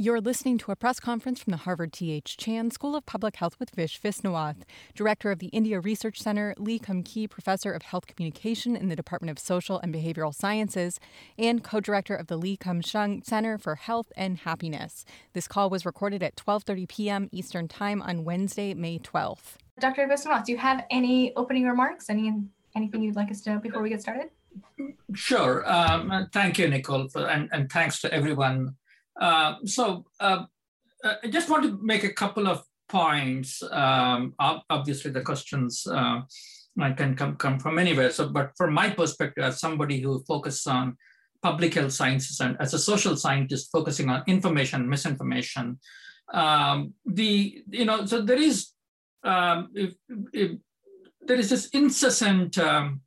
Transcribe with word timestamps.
You're 0.00 0.20
listening 0.20 0.58
to 0.58 0.70
a 0.70 0.76
press 0.76 1.00
conference 1.00 1.40
from 1.40 1.50
the 1.50 1.56
Harvard 1.56 1.92
T.H. 1.92 2.36
Chan 2.36 2.70
School 2.70 2.94
of 2.94 3.04
Public 3.04 3.34
Health 3.34 3.58
with 3.58 3.70
Vish 3.70 4.00
Viswanath, 4.00 4.62
Director 4.94 5.32
of 5.32 5.40
the 5.40 5.48
India 5.48 5.80
Research 5.80 6.22
Center, 6.22 6.54
Lee 6.56 6.78
Kum 6.78 7.02
Kee, 7.02 7.26
Professor 7.26 7.72
of 7.72 7.82
Health 7.82 8.06
Communication 8.06 8.76
in 8.76 8.90
the 8.90 8.94
Department 8.94 9.32
of 9.32 9.40
Social 9.40 9.80
and 9.80 9.92
Behavioral 9.92 10.32
Sciences, 10.32 11.00
and 11.36 11.64
co-director 11.64 12.14
of 12.14 12.28
the 12.28 12.36
Lee 12.36 12.56
Kum 12.56 12.80
Sheung 12.80 13.26
Center 13.26 13.58
for 13.58 13.74
Health 13.74 14.12
and 14.16 14.38
Happiness. 14.38 15.04
This 15.32 15.48
call 15.48 15.68
was 15.68 15.84
recorded 15.84 16.22
at 16.22 16.36
12:30 16.36 16.88
p.m. 16.88 17.28
Eastern 17.32 17.66
Time 17.66 18.00
on 18.00 18.22
Wednesday, 18.22 18.74
May 18.74 19.00
12th. 19.00 19.56
Dr. 19.80 20.06
Viswanath, 20.06 20.44
do 20.44 20.52
you 20.52 20.58
have 20.58 20.84
any 20.92 21.34
opening 21.34 21.64
remarks? 21.64 22.08
Any 22.08 22.32
anything 22.76 23.02
you'd 23.02 23.16
like 23.16 23.32
us 23.32 23.40
to 23.40 23.54
know 23.54 23.58
before 23.58 23.82
we 23.82 23.88
get 23.88 24.00
started? 24.00 24.30
Sure. 25.14 25.68
Um, 25.68 26.28
thank 26.32 26.56
you, 26.56 26.68
Nicole, 26.68 27.08
for, 27.08 27.26
and, 27.26 27.48
and 27.50 27.68
thanks 27.72 28.00
to 28.02 28.14
everyone 28.14 28.76
uh, 29.20 29.54
so 29.64 30.04
uh, 30.20 30.44
uh, 31.04 31.14
I 31.22 31.28
just 31.28 31.48
want 31.48 31.64
to 31.64 31.78
make 31.82 32.04
a 32.04 32.12
couple 32.12 32.48
of 32.48 32.62
points. 32.88 33.62
Um, 33.70 34.34
obviously, 34.38 35.10
the 35.10 35.20
questions 35.20 35.86
uh, 35.86 36.22
can 36.96 37.14
come, 37.14 37.36
come 37.36 37.58
from 37.58 37.78
anywhere. 37.78 38.10
So, 38.10 38.28
but 38.28 38.52
from 38.56 38.72
my 38.72 38.90
perspective, 38.90 39.44
as 39.44 39.60
somebody 39.60 40.00
who 40.00 40.22
focuses 40.26 40.66
on 40.66 40.96
public 41.42 41.74
health 41.74 41.92
sciences 41.92 42.40
and 42.40 42.56
as 42.60 42.74
a 42.74 42.78
social 42.78 43.16
scientist 43.16 43.70
focusing 43.70 44.08
on 44.08 44.22
information, 44.26 44.88
misinformation, 44.88 45.78
um, 46.32 46.94
the 47.06 47.62
you 47.70 47.84
know, 47.84 48.04
so 48.06 48.20
there 48.20 48.40
is 48.40 48.72
um, 49.24 49.70
if, 49.74 49.94
if 50.32 50.58
there 51.20 51.38
is 51.38 51.50
this 51.50 51.68
incessant 51.68 52.58
um, 52.58 53.00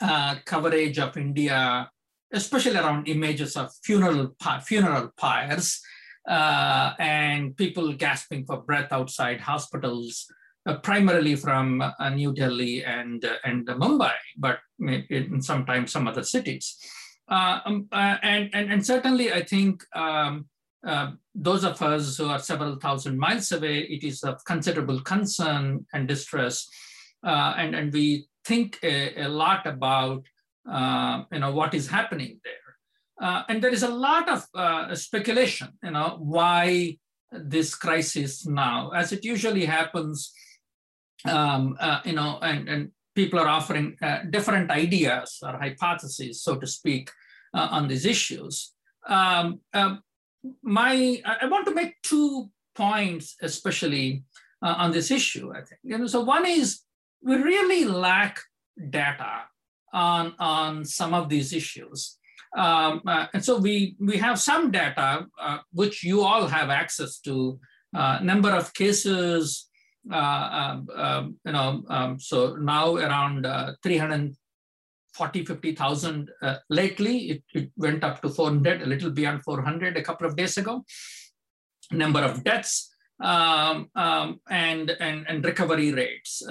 uh, 0.00 0.36
coverage 0.44 0.98
of 0.98 1.16
India 1.16 1.88
especially 2.34 2.76
around 2.76 3.08
images 3.08 3.56
of 3.56 3.70
funeral, 3.82 4.34
funeral 4.66 5.10
pyres 5.16 5.80
uh, 6.28 6.92
and 6.98 7.56
people 7.56 7.92
gasping 7.92 8.44
for 8.44 8.62
breath 8.62 8.92
outside 8.92 9.40
hospitals, 9.40 10.26
uh, 10.66 10.76
primarily 10.78 11.36
from 11.36 11.80
uh, 11.80 12.08
New 12.10 12.32
Delhi 12.32 12.84
and, 12.84 13.24
uh, 13.24 13.36
and 13.44 13.66
Mumbai, 13.66 14.14
but 14.36 14.58
in 14.80 15.40
sometimes 15.40 15.92
some 15.92 16.08
other 16.08 16.22
cities. 16.22 16.76
Uh, 17.30 17.60
um, 17.64 17.88
uh, 17.92 18.16
and, 18.22 18.50
and, 18.52 18.72
and 18.72 18.84
certainly, 18.84 19.32
I 19.32 19.42
think 19.42 19.84
um, 19.94 20.46
those 21.34 21.64
of 21.64 21.80
us 21.80 22.18
who 22.18 22.28
are 22.28 22.38
several 22.38 22.76
thousand 22.76 23.18
miles 23.18 23.50
away, 23.52 23.80
it 23.80 24.04
is 24.04 24.22
of 24.22 24.44
considerable 24.44 25.00
concern 25.00 25.86
and 25.94 26.08
distress. 26.08 26.68
and, 27.22 27.74
and 27.74 27.92
we 27.92 28.26
think 28.44 28.78
a, 28.82 29.22
a 29.22 29.28
lot 29.28 29.66
about 29.66 30.26
uh, 30.70 31.24
you 31.32 31.38
know, 31.38 31.52
what 31.52 31.74
is 31.74 31.88
happening 31.88 32.40
there. 32.44 32.54
Uh, 33.20 33.42
and 33.48 33.62
there 33.62 33.72
is 33.72 33.82
a 33.82 33.88
lot 33.88 34.28
of 34.28 34.46
uh, 34.54 34.94
speculation, 34.94 35.68
you 35.82 35.90
know, 35.90 36.16
why 36.20 36.96
this 37.30 37.74
crisis 37.74 38.46
now, 38.46 38.90
as 38.90 39.12
it 39.12 39.24
usually 39.24 39.64
happens, 39.64 40.32
um, 41.26 41.76
uh, 41.80 42.00
you 42.04 42.12
know, 42.12 42.38
and, 42.42 42.68
and 42.68 42.90
people 43.14 43.38
are 43.38 43.48
offering 43.48 43.96
uh, 44.02 44.18
different 44.30 44.70
ideas 44.70 45.38
or 45.42 45.56
hypotheses, 45.58 46.42
so 46.42 46.56
to 46.56 46.66
speak, 46.66 47.10
on 47.52 47.86
these 47.86 48.04
issues. 48.04 48.72
Um, 49.08 49.60
um, 49.72 50.02
my, 50.60 51.22
I 51.24 51.46
want 51.46 51.66
to 51.66 51.74
make 51.74 51.94
two 52.02 52.50
points, 52.74 53.36
especially 53.40 54.24
on 54.60 54.90
this 54.90 55.12
issue, 55.12 55.52
I 55.52 55.58
think. 55.58 55.80
You 55.84 55.98
know, 55.98 56.06
so 56.08 56.22
one 56.22 56.46
is 56.46 56.80
we 57.22 57.36
really 57.36 57.84
lack 57.84 58.40
data 58.90 59.44
on, 59.94 60.34
on 60.38 60.84
some 60.84 61.14
of 61.14 61.28
these 61.28 61.52
issues. 61.54 62.18
Um, 62.56 63.02
uh, 63.06 63.26
and 63.32 63.44
so 63.44 63.58
we, 63.58 63.96
we 63.98 64.18
have 64.18 64.38
some 64.38 64.70
data, 64.70 65.26
uh, 65.40 65.58
which 65.72 66.04
you 66.04 66.22
all 66.22 66.46
have 66.46 66.70
access 66.70 67.18
to, 67.20 67.58
uh, 67.96 68.18
number 68.22 68.50
of 68.50 68.74
cases, 68.74 69.68
uh, 70.12 70.16
um, 70.16 70.88
um, 70.94 71.36
you 71.44 71.52
know, 71.52 71.82
um, 71.88 72.18
so 72.18 72.56
now 72.56 72.96
around 72.96 73.46
uh, 73.46 73.72
340, 73.82 75.44
50,000 75.46 76.30
uh, 76.42 76.56
lately, 76.68 77.16
it, 77.30 77.42
it 77.54 77.70
went 77.76 78.04
up 78.04 78.20
to 78.22 78.28
400, 78.28 78.82
a 78.82 78.86
little 78.86 79.10
beyond 79.10 79.42
400 79.42 79.96
a 79.96 80.02
couple 80.02 80.26
of 80.26 80.36
days 80.36 80.56
ago. 80.56 80.84
Number 81.90 82.20
of 82.20 82.42
deaths 82.44 82.90
um, 83.20 83.90
um, 83.94 84.40
and, 84.48 84.90
and, 84.90 85.26
and 85.28 85.44
recovery 85.44 85.92
rates. 85.92 86.42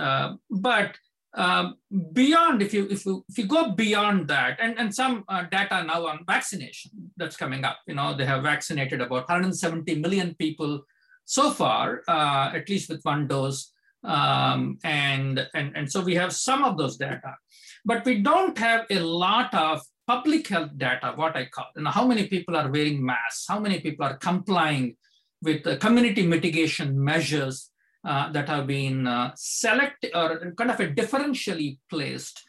But 0.50 0.96
um, 1.36 1.76
beyond, 2.14 2.62
if 2.62 2.74
you 2.74 2.88
if 2.90 3.06
you 3.06 3.26
if 3.28 3.38
you 3.38 3.46
go 3.46 3.72
beyond 3.72 4.28
that, 4.28 4.60
and 4.60 4.78
and 4.78 4.94
some 4.94 5.24
uh, 5.28 5.44
data 5.44 5.84
now 5.84 6.06
on 6.06 6.24
vaccination 6.28 6.92
that's 7.18 7.36
coming 7.36 7.66
up. 7.66 7.80
You 7.88 7.96
know, 7.96 8.16
they 8.16 8.26
have 8.26 8.44
vaccinated 8.44 9.02
about 9.02 9.28
170 9.28 9.96
million 9.96 10.36
people 10.36 10.82
so 11.26 11.52
far, 11.52 12.04
uh, 12.08 12.52
at 12.54 12.70
least 12.70 12.90
with 12.90 13.02
one 13.04 13.28
dose, 13.28 13.72
um, 14.04 14.78
and 14.84 15.48
and 15.56 15.76
and 15.76 15.92
so 15.92 16.02
we 16.02 16.14
have 16.16 16.34
some 16.34 16.64
of 16.64 16.78
those 16.78 16.98
data, 16.98 17.36
but 17.84 18.06
we 18.06 18.22
don't 18.22 18.58
have 18.60 18.86
a 18.92 19.00
lot 19.00 19.52
of 19.56 19.82
public 20.06 20.48
health 20.48 20.78
data. 20.78 21.14
What 21.16 21.36
I 21.36 21.46
call, 21.46 21.66
you 21.76 21.82
know, 21.82 21.90
how 21.90 22.06
many 22.06 22.28
people 22.28 22.56
are 22.56 22.70
wearing 22.70 23.04
masks, 23.04 23.46
how 23.48 23.60
many 23.60 23.80
people 23.80 24.06
are 24.06 24.18
complying 24.18 24.98
with 25.42 25.64
the 25.64 25.78
community 25.78 26.28
mitigation 26.28 27.04
measures 27.04 27.72
uh, 28.06 28.30
that 28.32 28.50
have 28.50 28.68
been 28.68 29.08
uh, 29.08 29.32
selected 29.36 30.12
or 30.14 30.54
kind 30.58 30.70
of 30.70 30.80
a 30.80 30.88
differentially 30.88 31.78
placed 31.90 32.44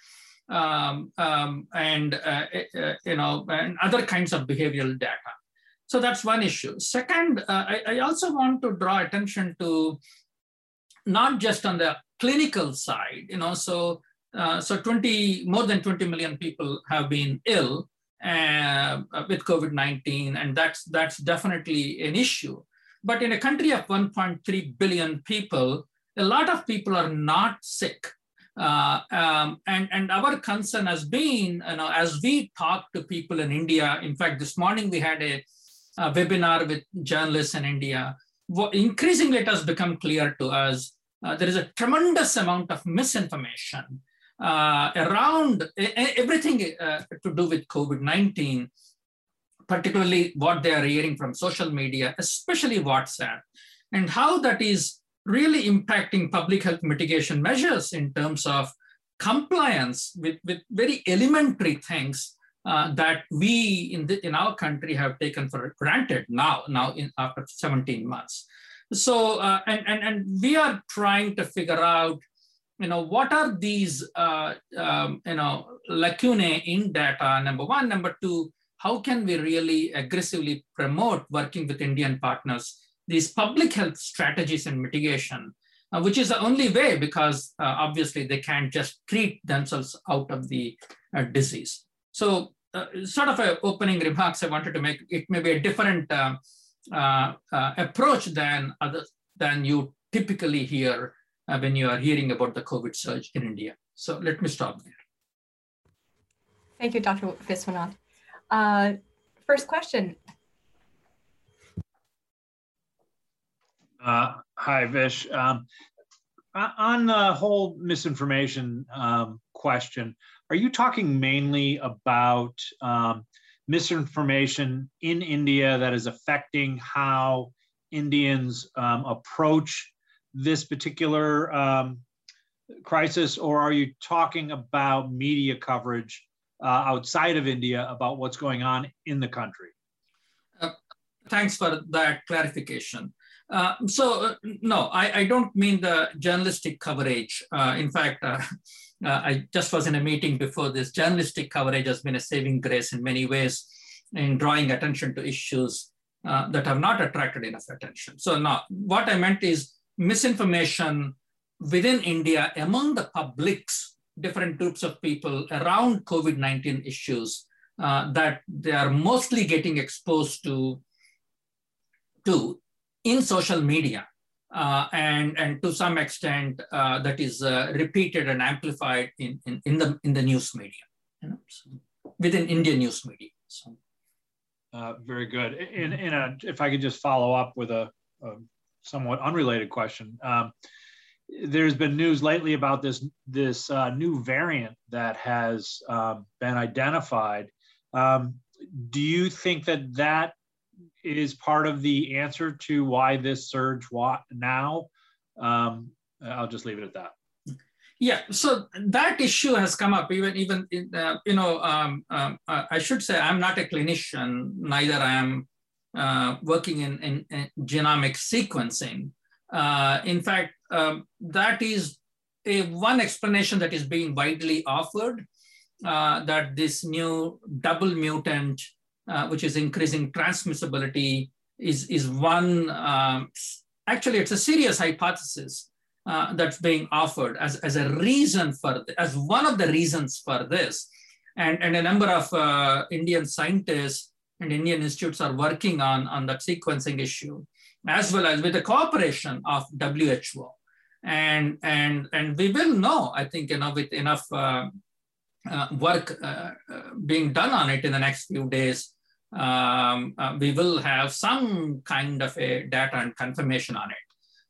um, 0.49 1.13
um, 1.17 1.69
and 1.73 2.15
uh, 2.15 2.47
uh, 2.77 2.95
you 3.07 3.17
know 3.17 3.47
and 3.49 3.79
other 3.81 4.03
kinds 4.03 4.33
of 4.33 4.49
behavioral 4.49 4.99
data. 4.99 5.33
So 5.87 6.01
that's 6.01 6.25
one 6.25 6.43
issue. 6.43 6.81
Second, 6.81 7.45
uh, 7.47 7.67
I, 7.69 7.83
I, 7.87 7.99
also 8.01 8.35
want 8.35 8.63
to 8.63 8.73
draw 8.73 9.01
attention 9.01 9.55
to 9.61 9.99
not 11.07 11.39
just 11.39 11.65
on 11.65 11.79
the 11.79 11.97
clinical 12.19 12.73
side, 12.73 13.27
you 13.29 13.37
know, 13.37 13.55
so 13.55 14.01
so 14.59 14.81
20 14.81 15.45
more 15.47 15.63
than 15.69 15.83
20 15.83 16.07
million 16.07 16.37
people 16.37 16.81
have 16.89 17.09
been 17.09 17.41
ill 17.47 17.89
with 19.29 19.45
COVID-19, 19.45 20.37
and 20.37 20.57
that's 20.57 20.83
that's 20.85 21.19
definitely 21.19 22.03
an 22.03 22.17
issue. 22.17 22.61
But 23.05 23.23
in 23.23 23.33
a 23.33 23.39
country 23.39 23.71
of 23.73 23.87
1.3 23.87 24.79
billion 24.79 25.23
people, 25.25 25.87
a 26.17 26.25
lot 26.25 26.49
of 26.49 26.67
people 26.67 26.97
are 26.97 27.11
not 27.11 27.59
sick. 27.63 28.11
Uh, 28.57 29.01
um, 29.11 29.61
and, 29.67 29.89
and 29.93 30.11
our 30.11 30.37
concern 30.39 30.87
has 30.87 31.05
been, 31.05 31.63
you 31.69 31.77
know, 31.77 31.91
as 31.93 32.21
we 32.23 32.51
talk 32.57 32.87
to 32.95 33.03
people 33.03 33.41
in 33.41 33.53
India, 33.53 34.01
in 34.03 34.15
fact, 34.15 34.39
this 34.39 34.57
morning 34.57 34.91
we 34.91 35.01
had 35.01 35.23
a, 35.23 35.45
a 35.99 36.13
webinar 36.13 36.67
with 36.67 36.85
journalists 37.03 37.55
in 37.55 37.65
India. 37.65 38.17
What, 38.47 38.75
increasingly, 38.75 39.39
it 39.39 39.49
has 39.49 39.65
become 39.65 39.97
clear 39.99 40.37
to 40.39 40.49
us 40.49 40.93
uh, 41.25 41.35
there 41.37 41.49
is 41.49 41.57
a 41.57 41.71
tremendous 41.77 42.37
amount 42.37 42.71
of 42.71 42.85
misinformation 42.85 44.03
uh, 44.43 44.91
around 44.95 45.67
everything 45.77 46.75
uh, 46.79 47.03
to 47.23 47.35
do 47.35 47.49
with 47.49 47.67
COVID 47.69 48.01
19 48.01 48.71
particularly 49.69 50.33
what 50.37 50.63
they 50.63 50.73
are 50.73 50.85
hearing 50.85 51.17
from 51.17 51.35
social 51.35 51.71
media, 51.71 52.15
especially 52.19 52.79
WhatsApp, 52.79 53.41
and 53.93 54.11
how 54.11 54.39
that 54.39 54.61
is 54.61 55.01
really 55.27 55.65
impacting 55.65 56.31
public 56.31 56.63
health 56.63 56.83
mitigation 56.83 57.41
measures 57.41 57.93
in 57.93 58.13
terms 58.13 58.47
of 58.47 58.71
compliance 59.19 60.13
with, 60.17 60.39
with 60.45 60.59
very 60.71 61.03
elementary 61.07 61.77
things 61.77 62.37
uh, 62.67 62.93
that 62.95 63.25
we 63.31 63.91
in, 63.93 64.07
the, 64.07 64.25
in 64.27 64.35
our 64.35 64.55
country 64.55 64.95
have 64.95 65.19
taken 65.19 65.49
for 65.49 65.75
granted 65.79 66.25
now, 66.29 66.63
now 66.69 66.93
in, 66.93 67.11
after 67.19 67.45
17 67.47 68.07
months. 68.07 68.47
So, 68.93 69.39
uh, 69.39 69.61
and, 69.67 69.83
and, 69.87 70.03
and 70.03 70.43
we 70.43 70.57
are 70.57 70.83
trying 70.89 71.37
to 71.37 71.45
figure 71.45 71.83
out, 71.83 72.19
you 72.79 72.89
know, 72.89 73.03
what 73.03 73.33
are 73.33 73.55
these, 73.55 74.09
uh, 74.17 74.55
um, 74.77 75.23
you 75.25 75.35
know, 75.35 75.67
lacunae 75.89 76.63
in 76.67 76.93
data, 76.93 77.43
number 77.43 77.65
one. 77.65 77.89
Number 77.89 78.17
two, 78.23 78.53
how 78.85 78.99
can 79.01 79.25
we 79.25 79.37
really 79.37 79.93
aggressively 79.93 80.65
promote 80.77 81.25
working 81.31 81.67
with 81.67 81.81
Indian 81.81 82.19
partners, 82.19 82.79
these 83.09 83.33
public 83.33 83.73
health 83.73 83.97
strategies 83.97 84.67
and 84.67 84.81
mitigation, 84.81 85.55
uh, 85.91 86.03
which 86.03 86.19
is 86.19 86.29
the 86.29 86.41
only 86.41 86.69
way 86.69 86.99
because 86.99 87.55
uh, 87.59 87.75
obviously 87.79 88.27
they 88.27 88.41
can't 88.41 88.71
just 88.71 89.01
treat 89.09 89.41
themselves 89.43 89.99
out 90.11 90.31
of 90.31 90.49
the 90.49 90.79
uh, 91.17 91.23
disease. 91.23 91.87
So 92.13 92.53
uh, 92.75 92.87
sort 93.05 93.29
of 93.29 93.41
an 93.41 93.57
opening 93.63 94.01
remarks 94.01 94.43
I 94.43 94.49
wanted 94.49 94.75
to 94.75 94.83
make, 94.83 95.01
it 95.09 95.25
may 95.31 95.41
be 95.41 95.53
a 95.53 95.61
different 95.61 96.13
uh, 96.13 96.35
uh, 96.93 97.33
approach 97.53 98.27
than, 98.27 98.75
other, 98.83 99.05
than 99.35 99.65
you 99.65 99.95
typically 100.13 100.67
hear 100.67 101.15
when 101.47 101.75
you 101.75 101.89
are 101.89 101.99
hearing 101.99 102.33
about 102.33 102.55
the 102.55 102.63
COVID 102.63 102.95
surge 102.95 103.31
in 103.35 103.45
India. 103.45 103.77
So 103.95 104.19
let 104.19 104.43
me 104.43 104.49
stop 104.49 104.83
there. 104.85 104.93
Thank 106.79 106.95
you, 106.95 107.01
Dr. 107.01 107.29
Viswanath. 107.49 107.95
Uh, 108.51 108.95
first 109.47 109.67
question. 109.67 110.17
Uh, 114.05 114.35
hi, 114.55 114.85
Vish. 114.85 115.27
Um, 115.31 115.67
on 116.55 117.07
the 117.07 117.33
whole 117.33 117.77
misinformation 117.81 118.87
um, 118.95 119.41
question, 119.55 120.15
are 120.51 120.57
you 120.57 120.71
talking 120.71 121.19
mainly 121.19 121.79
about 121.79 122.55
um, 122.83 123.25
misinformation 123.67 124.91
in 125.01 125.23
India 125.23 125.79
that 125.79 125.95
is 125.95 126.07
affecting 126.07 126.79
how 126.79 127.51
Indians 127.91 128.69
um, 128.77 129.05
approach 129.05 129.91
this 130.35 130.65
particular 130.65 131.53
um, 131.53 131.99
crisis, 132.83 133.39
or 133.39 133.61
are 133.61 133.73
you 133.73 133.93
talking 134.03 134.51
about 134.51 135.13
media 135.13 135.57
coverage 135.57 136.25
uh, 136.63 136.67
outside 136.67 137.37
of 137.37 137.47
India 137.47 137.87
about 137.89 138.19
what's 138.19 138.37
going 138.37 138.63
on 138.63 138.91
in 139.07 139.21
the 139.21 139.29
country? 139.29 139.71
Uh, 140.61 140.71
thanks 141.29 141.57
for 141.57 141.83
that 141.91 142.27
clarification. 142.27 143.13
Uh, 143.51 143.75
so, 143.87 144.25
uh, 144.25 144.35
no, 144.63 144.89
I, 144.93 145.21
I, 145.21 145.25
don't 145.25 145.55
mean 145.55 145.81
the 145.81 146.09
journalistic 146.19 146.81
coverage. 146.81 147.45
Uh, 147.53 147.77
in 147.79 147.91
fact, 147.91 148.25
uh, 148.25 148.41
I 149.05 149.45
just 149.53 149.73
was 149.73 149.87
in 149.87 149.97
a 149.97 150.01
meeting 150.01 150.39
before 150.39 150.71
this. 150.71 150.93
Journalistic 150.93 151.51
coverage 151.51 151.87
has 151.87 152.01
been 152.01 152.17
a 152.17 152.21
saving 152.21 152.63
grace 152.63 152.95
in 152.95 153.03
many 153.03 153.27
ways 153.27 153.67
in 154.15 154.39
drawing 154.39 154.71
attention 154.71 155.15
to 155.15 155.27
issues 155.27 155.91
that 156.25 156.67
have 156.67 156.81
not 156.81 157.03
attracted 157.03 157.45
enough 157.45 157.65
attention. 157.71 158.19
So, 158.19 158.39
now 158.39 158.63
what 158.71 159.11
I 159.11 159.19
meant 159.19 159.43
is 159.43 159.75
misinformation 159.99 161.15
within 161.61 162.01
India 162.03 162.51
among 162.57 162.95
the 162.95 163.11
publics, 163.15 163.94
different 164.21 164.59
groups 164.59 164.83
of 164.83 165.01
people 165.03 165.47
around 165.51 166.05
COVID-19 166.05 166.87
issues 166.87 167.47
uh, 167.83 168.13
that 168.13 168.43
they 168.49 168.73
are 168.73 168.91
mostly 168.91 169.45
getting 169.45 169.79
exposed 169.79 170.45
to, 170.45 170.81
to 172.25 172.61
in 173.05 173.23
social 173.23 173.61
media. 173.61 174.07
Uh, 174.55 174.87
and, 174.93 175.37
and 175.37 175.61
to 175.61 175.73
some 175.73 175.99
extent 175.99 176.63
uh, 176.71 177.01
that 177.01 177.19
is 177.19 177.43
uh, 177.43 177.73
repeated 177.75 178.29
and 178.29 178.41
amplified 178.41 179.11
in, 179.19 179.41
in, 179.47 179.61
in, 179.65 179.79
the, 179.79 179.99
in 180.05 180.13
the 180.13 180.23
news 180.23 180.55
media, 180.55 180.85
you 181.21 181.31
know, 181.31 181.39
so 181.49 181.71
within 182.21 182.47
Indian 182.47 182.79
news 182.79 183.05
media. 183.05 183.31
So. 183.49 183.77
Uh, 184.73 184.95
very 185.05 185.27
good. 185.27 185.55
And, 185.55 186.41
if 186.45 186.61
I 186.61 186.71
could 186.71 186.81
just 186.81 187.01
follow 187.01 187.33
up 187.33 187.53
with 187.57 187.71
a, 187.71 187.91
a 188.23 188.29
somewhat 188.83 189.21
unrelated 189.21 189.71
question. 189.71 190.19
Um, 190.23 190.53
there's 191.29 191.75
been 191.75 191.97
news 191.97 192.23
lately 192.23 192.53
about 192.53 192.83
this 192.83 193.05
this 193.27 193.71
uh, 193.71 193.91
new 193.91 194.23
variant 194.23 194.77
that 194.91 195.17
has 195.17 195.83
uh, 195.89 196.17
been 196.41 196.57
identified. 196.57 197.49
Um, 197.93 198.35
do 198.91 199.01
you 199.01 199.31
think 199.31 199.65
that 199.67 199.95
that 199.95 200.35
is 201.03 201.35
part 201.35 201.67
of 201.67 201.83
the 201.83 202.17
answer 202.17 202.53
to 202.53 202.85
why 202.85 203.17
this 203.17 203.51
surge 203.51 203.87
now? 204.33 204.87
Um, 205.41 205.91
I'll 206.25 206.49
just 206.49 206.65
leave 206.65 206.79
it 206.79 206.85
at 206.85 206.95
that. 206.95 207.13
Yeah, 208.01 208.21
so 208.31 208.67
that 208.75 209.21
issue 209.21 209.55
has 209.55 209.77
come 209.77 209.95
up 209.95 210.11
even 210.11 210.37
even 210.37 210.67
in, 210.71 210.95
uh, 210.95 211.19
you 211.25 211.35
know 211.35 211.61
um, 211.61 212.05
um, 212.11 212.39
uh, 212.49 212.65
I 212.71 212.79
should 212.79 213.03
say 213.03 213.19
I'm 213.19 213.41
not 213.41 213.59
a 213.59 213.65
clinician, 213.65 214.53
neither 214.57 214.95
I 214.95 215.15
am 215.15 215.49
uh, 215.97 216.37
working 216.43 216.81
in, 216.81 216.99
in, 216.99 217.25
in, 217.31 217.51
genomic 217.61 218.17
sequencing. 218.17 219.11
Uh, 219.53 220.01
in 220.05 220.21
fact, 220.21 220.55
um, 220.71 221.07
that 221.21 221.63
is 221.63 221.99
a 222.47 222.63
one 222.63 223.01
explanation 223.01 223.59
that 223.59 223.73
is 223.73 223.85
being 223.85 224.15
widely 224.15 224.65
offered, 224.67 225.25
uh, 225.85 226.25
that 226.25 226.57
this 226.57 226.85
new 226.85 227.41
double 227.61 227.95
mutant, 227.95 228.61
uh, 229.09 229.29
which 229.29 229.45
is 229.45 229.57
increasing 229.57 230.13
transmissibility, 230.13 231.31
is, 231.59 231.89
is 231.89 232.09
one, 232.09 232.69
um, 232.71 233.31
actually 233.87 234.19
it's 234.19 234.33
a 234.33 234.37
serious 234.37 234.79
hypothesis 234.79 235.71
uh, 236.07 236.35
that's 236.35 236.59
being 236.59 236.89
offered 236.93 237.37
as, 237.39 237.57
as 237.57 237.77
a 237.77 237.89
reason 237.97 238.53
for, 238.53 238.85
as 238.99 239.17
one 239.17 239.47
of 239.47 239.57
the 239.57 239.69
reasons 239.69 240.21
for 240.25 240.45
this. 240.45 240.89
And, 241.37 241.63
and 241.63 241.75
a 241.77 241.83
number 241.83 242.07
of 242.07 242.33
uh, 242.33 242.85
Indian 242.91 243.27
scientists 243.27 244.13
and 244.41 244.53
Indian 244.53 244.83
institutes 244.83 245.21
are 245.21 245.33
working 245.33 245.81
on, 245.81 246.07
on 246.09 246.27
that 246.27 246.41
sequencing 246.41 247.01
issue, 247.01 247.45
as 247.87 248.13
well 248.13 248.27
as 248.27 248.43
with 248.43 248.53
the 248.53 248.63
cooperation 248.63 249.43
of 249.45 249.65
WHO. 249.81 250.51
And, 251.05 251.59
and, 251.63 252.09
and 252.13 252.37
we 252.39 252.51
will 252.51 252.75
know, 252.75 253.13
I 253.15 253.25
think, 253.27 253.51
you 253.51 253.59
know, 253.59 253.73
with 253.75 253.93
enough 253.93 254.25
uh, 254.33 254.69
uh, 255.51 255.69
work 255.79 256.17
uh, 256.23 256.53
uh 256.73 256.81
being 257.05 257.35
done 257.35 257.51
on 257.51 257.69
it 257.69 257.85
in 257.85 257.93
the 257.93 257.99
next 257.99 258.27
few 258.27 258.49
days, 258.49 258.95
um, 259.35 260.15
uh, 260.17 260.37
we 260.39 260.53
will 260.53 260.79
have 260.79 261.13
some 261.13 261.83
kind 261.85 262.23
of 262.23 262.37
a 262.39 262.63
data 262.63 262.97
and 262.97 263.17
confirmation 263.17 263.77
on 263.77 263.91
it. 263.91 263.97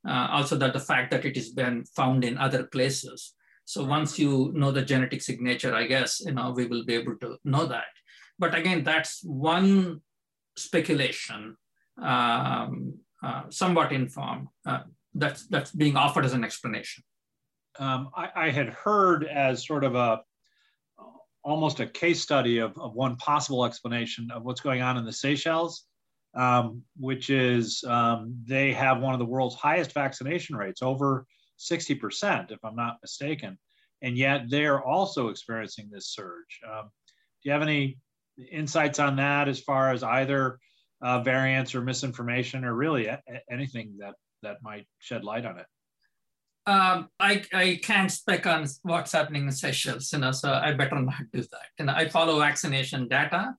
Uh, 0.08 0.28
also 0.30 0.56
that 0.56 0.74
the 0.74 0.80
fact 0.80 1.10
that 1.10 1.24
it 1.24 1.34
has 1.34 1.48
been 1.48 1.84
found 1.96 2.24
in 2.24 2.36
other 2.36 2.64
places. 2.64 3.34
So 3.64 3.82
once 3.84 4.18
you 4.18 4.52
know 4.54 4.70
the 4.70 4.82
genetic 4.82 5.22
signature, 5.22 5.74
I 5.74 5.86
guess, 5.86 6.20
you 6.20 6.32
know, 6.32 6.52
we 6.54 6.66
will 6.66 6.84
be 6.84 6.94
able 6.94 7.16
to 7.16 7.38
know 7.44 7.64
that. 7.66 7.86
But 8.38 8.54
again, 8.54 8.84
that's 8.84 9.20
one 9.24 10.02
speculation, 10.56 11.56
um, 12.02 12.98
somewhat 13.50 13.92
informed, 13.92 14.48
uh, 14.66 14.80
that's, 15.14 15.46
that's 15.46 15.70
being 15.70 15.96
offered 15.96 16.24
as 16.24 16.32
an 16.32 16.44
explanation. 16.44 17.04
Um, 17.78 18.10
I, 18.16 18.28
I, 18.36 18.50
had 18.50 18.68
heard 18.68 19.24
as 19.24 19.66
sort 19.66 19.82
of 19.82 19.96
a 19.96 20.20
almost 21.44 21.80
a 21.80 21.86
case 21.86 22.20
study 22.20 22.58
of, 22.58 22.76
of 22.78 22.94
one 22.94 23.16
possible 23.16 23.64
explanation 23.64 24.30
of 24.30 24.44
what's 24.44 24.60
going 24.60 24.80
on 24.80 24.96
in 24.96 25.04
the 25.04 25.12
Seychelles, 25.12 25.84
um, 26.34 26.82
which 26.98 27.30
is 27.30 27.84
um, 27.86 28.34
they 28.46 28.72
have 28.72 29.00
one 29.00 29.12
of 29.12 29.18
the 29.18 29.26
world's 29.26 29.54
highest 29.54 29.92
vaccination 29.92 30.56
rates, 30.56 30.82
over 30.82 31.26
60%, 31.58 32.50
if 32.50 32.58
I'm 32.64 32.76
not 32.76 32.98
mistaken. 33.02 33.58
And 34.02 34.16
yet 34.16 34.44
they're 34.48 34.82
also 34.82 35.28
experiencing 35.28 35.88
this 35.90 36.08
surge. 36.08 36.60
Um, 36.68 36.90
do 37.42 37.48
you 37.48 37.52
have 37.52 37.62
any 37.62 37.98
insights 38.50 38.98
on 38.98 39.16
that 39.16 39.48
as 39.48 39.60
far 39.60 39.92
as 39.92 40.02
either 40.02 40.58
uh, 41.04 41.20
variants 41.20 41.74
or 41.74 41.82
misinformation 41.82 42.64
or 42.64 42.74
really 42.74 43.06
a- 43.06 43.22
anything 43.50 43.94
that 43.98 44.14
that 44.42 44.56
might 44.62 44.86
shed 44.98 45.24
light 45.24 45.46
on 45.46 45.58
it 45.58 45.66
um, 46.66 47.10
I, 47.20 47.44
I 47.52 47.80
can't 47.82 48.10
spec 48.10 48.46
on 48.46 48.66
what's 48.82 49.12
happening 49.12 49.44
in 49.44 49.52
Seychelles, 49.52 50.10
you 50.12 50.18
know, 50.20 50.32
so 50.32 50.50
I 50.50 50.72
better 50.72 50.98
not 50.98 51.30
do 51.30 51.42
that. 51.42 51.68
And 51.78 51.90
I 51.90 52.08
follow 52.08 52.38
vaccination 52.38 53.06
data, 53.06 53.54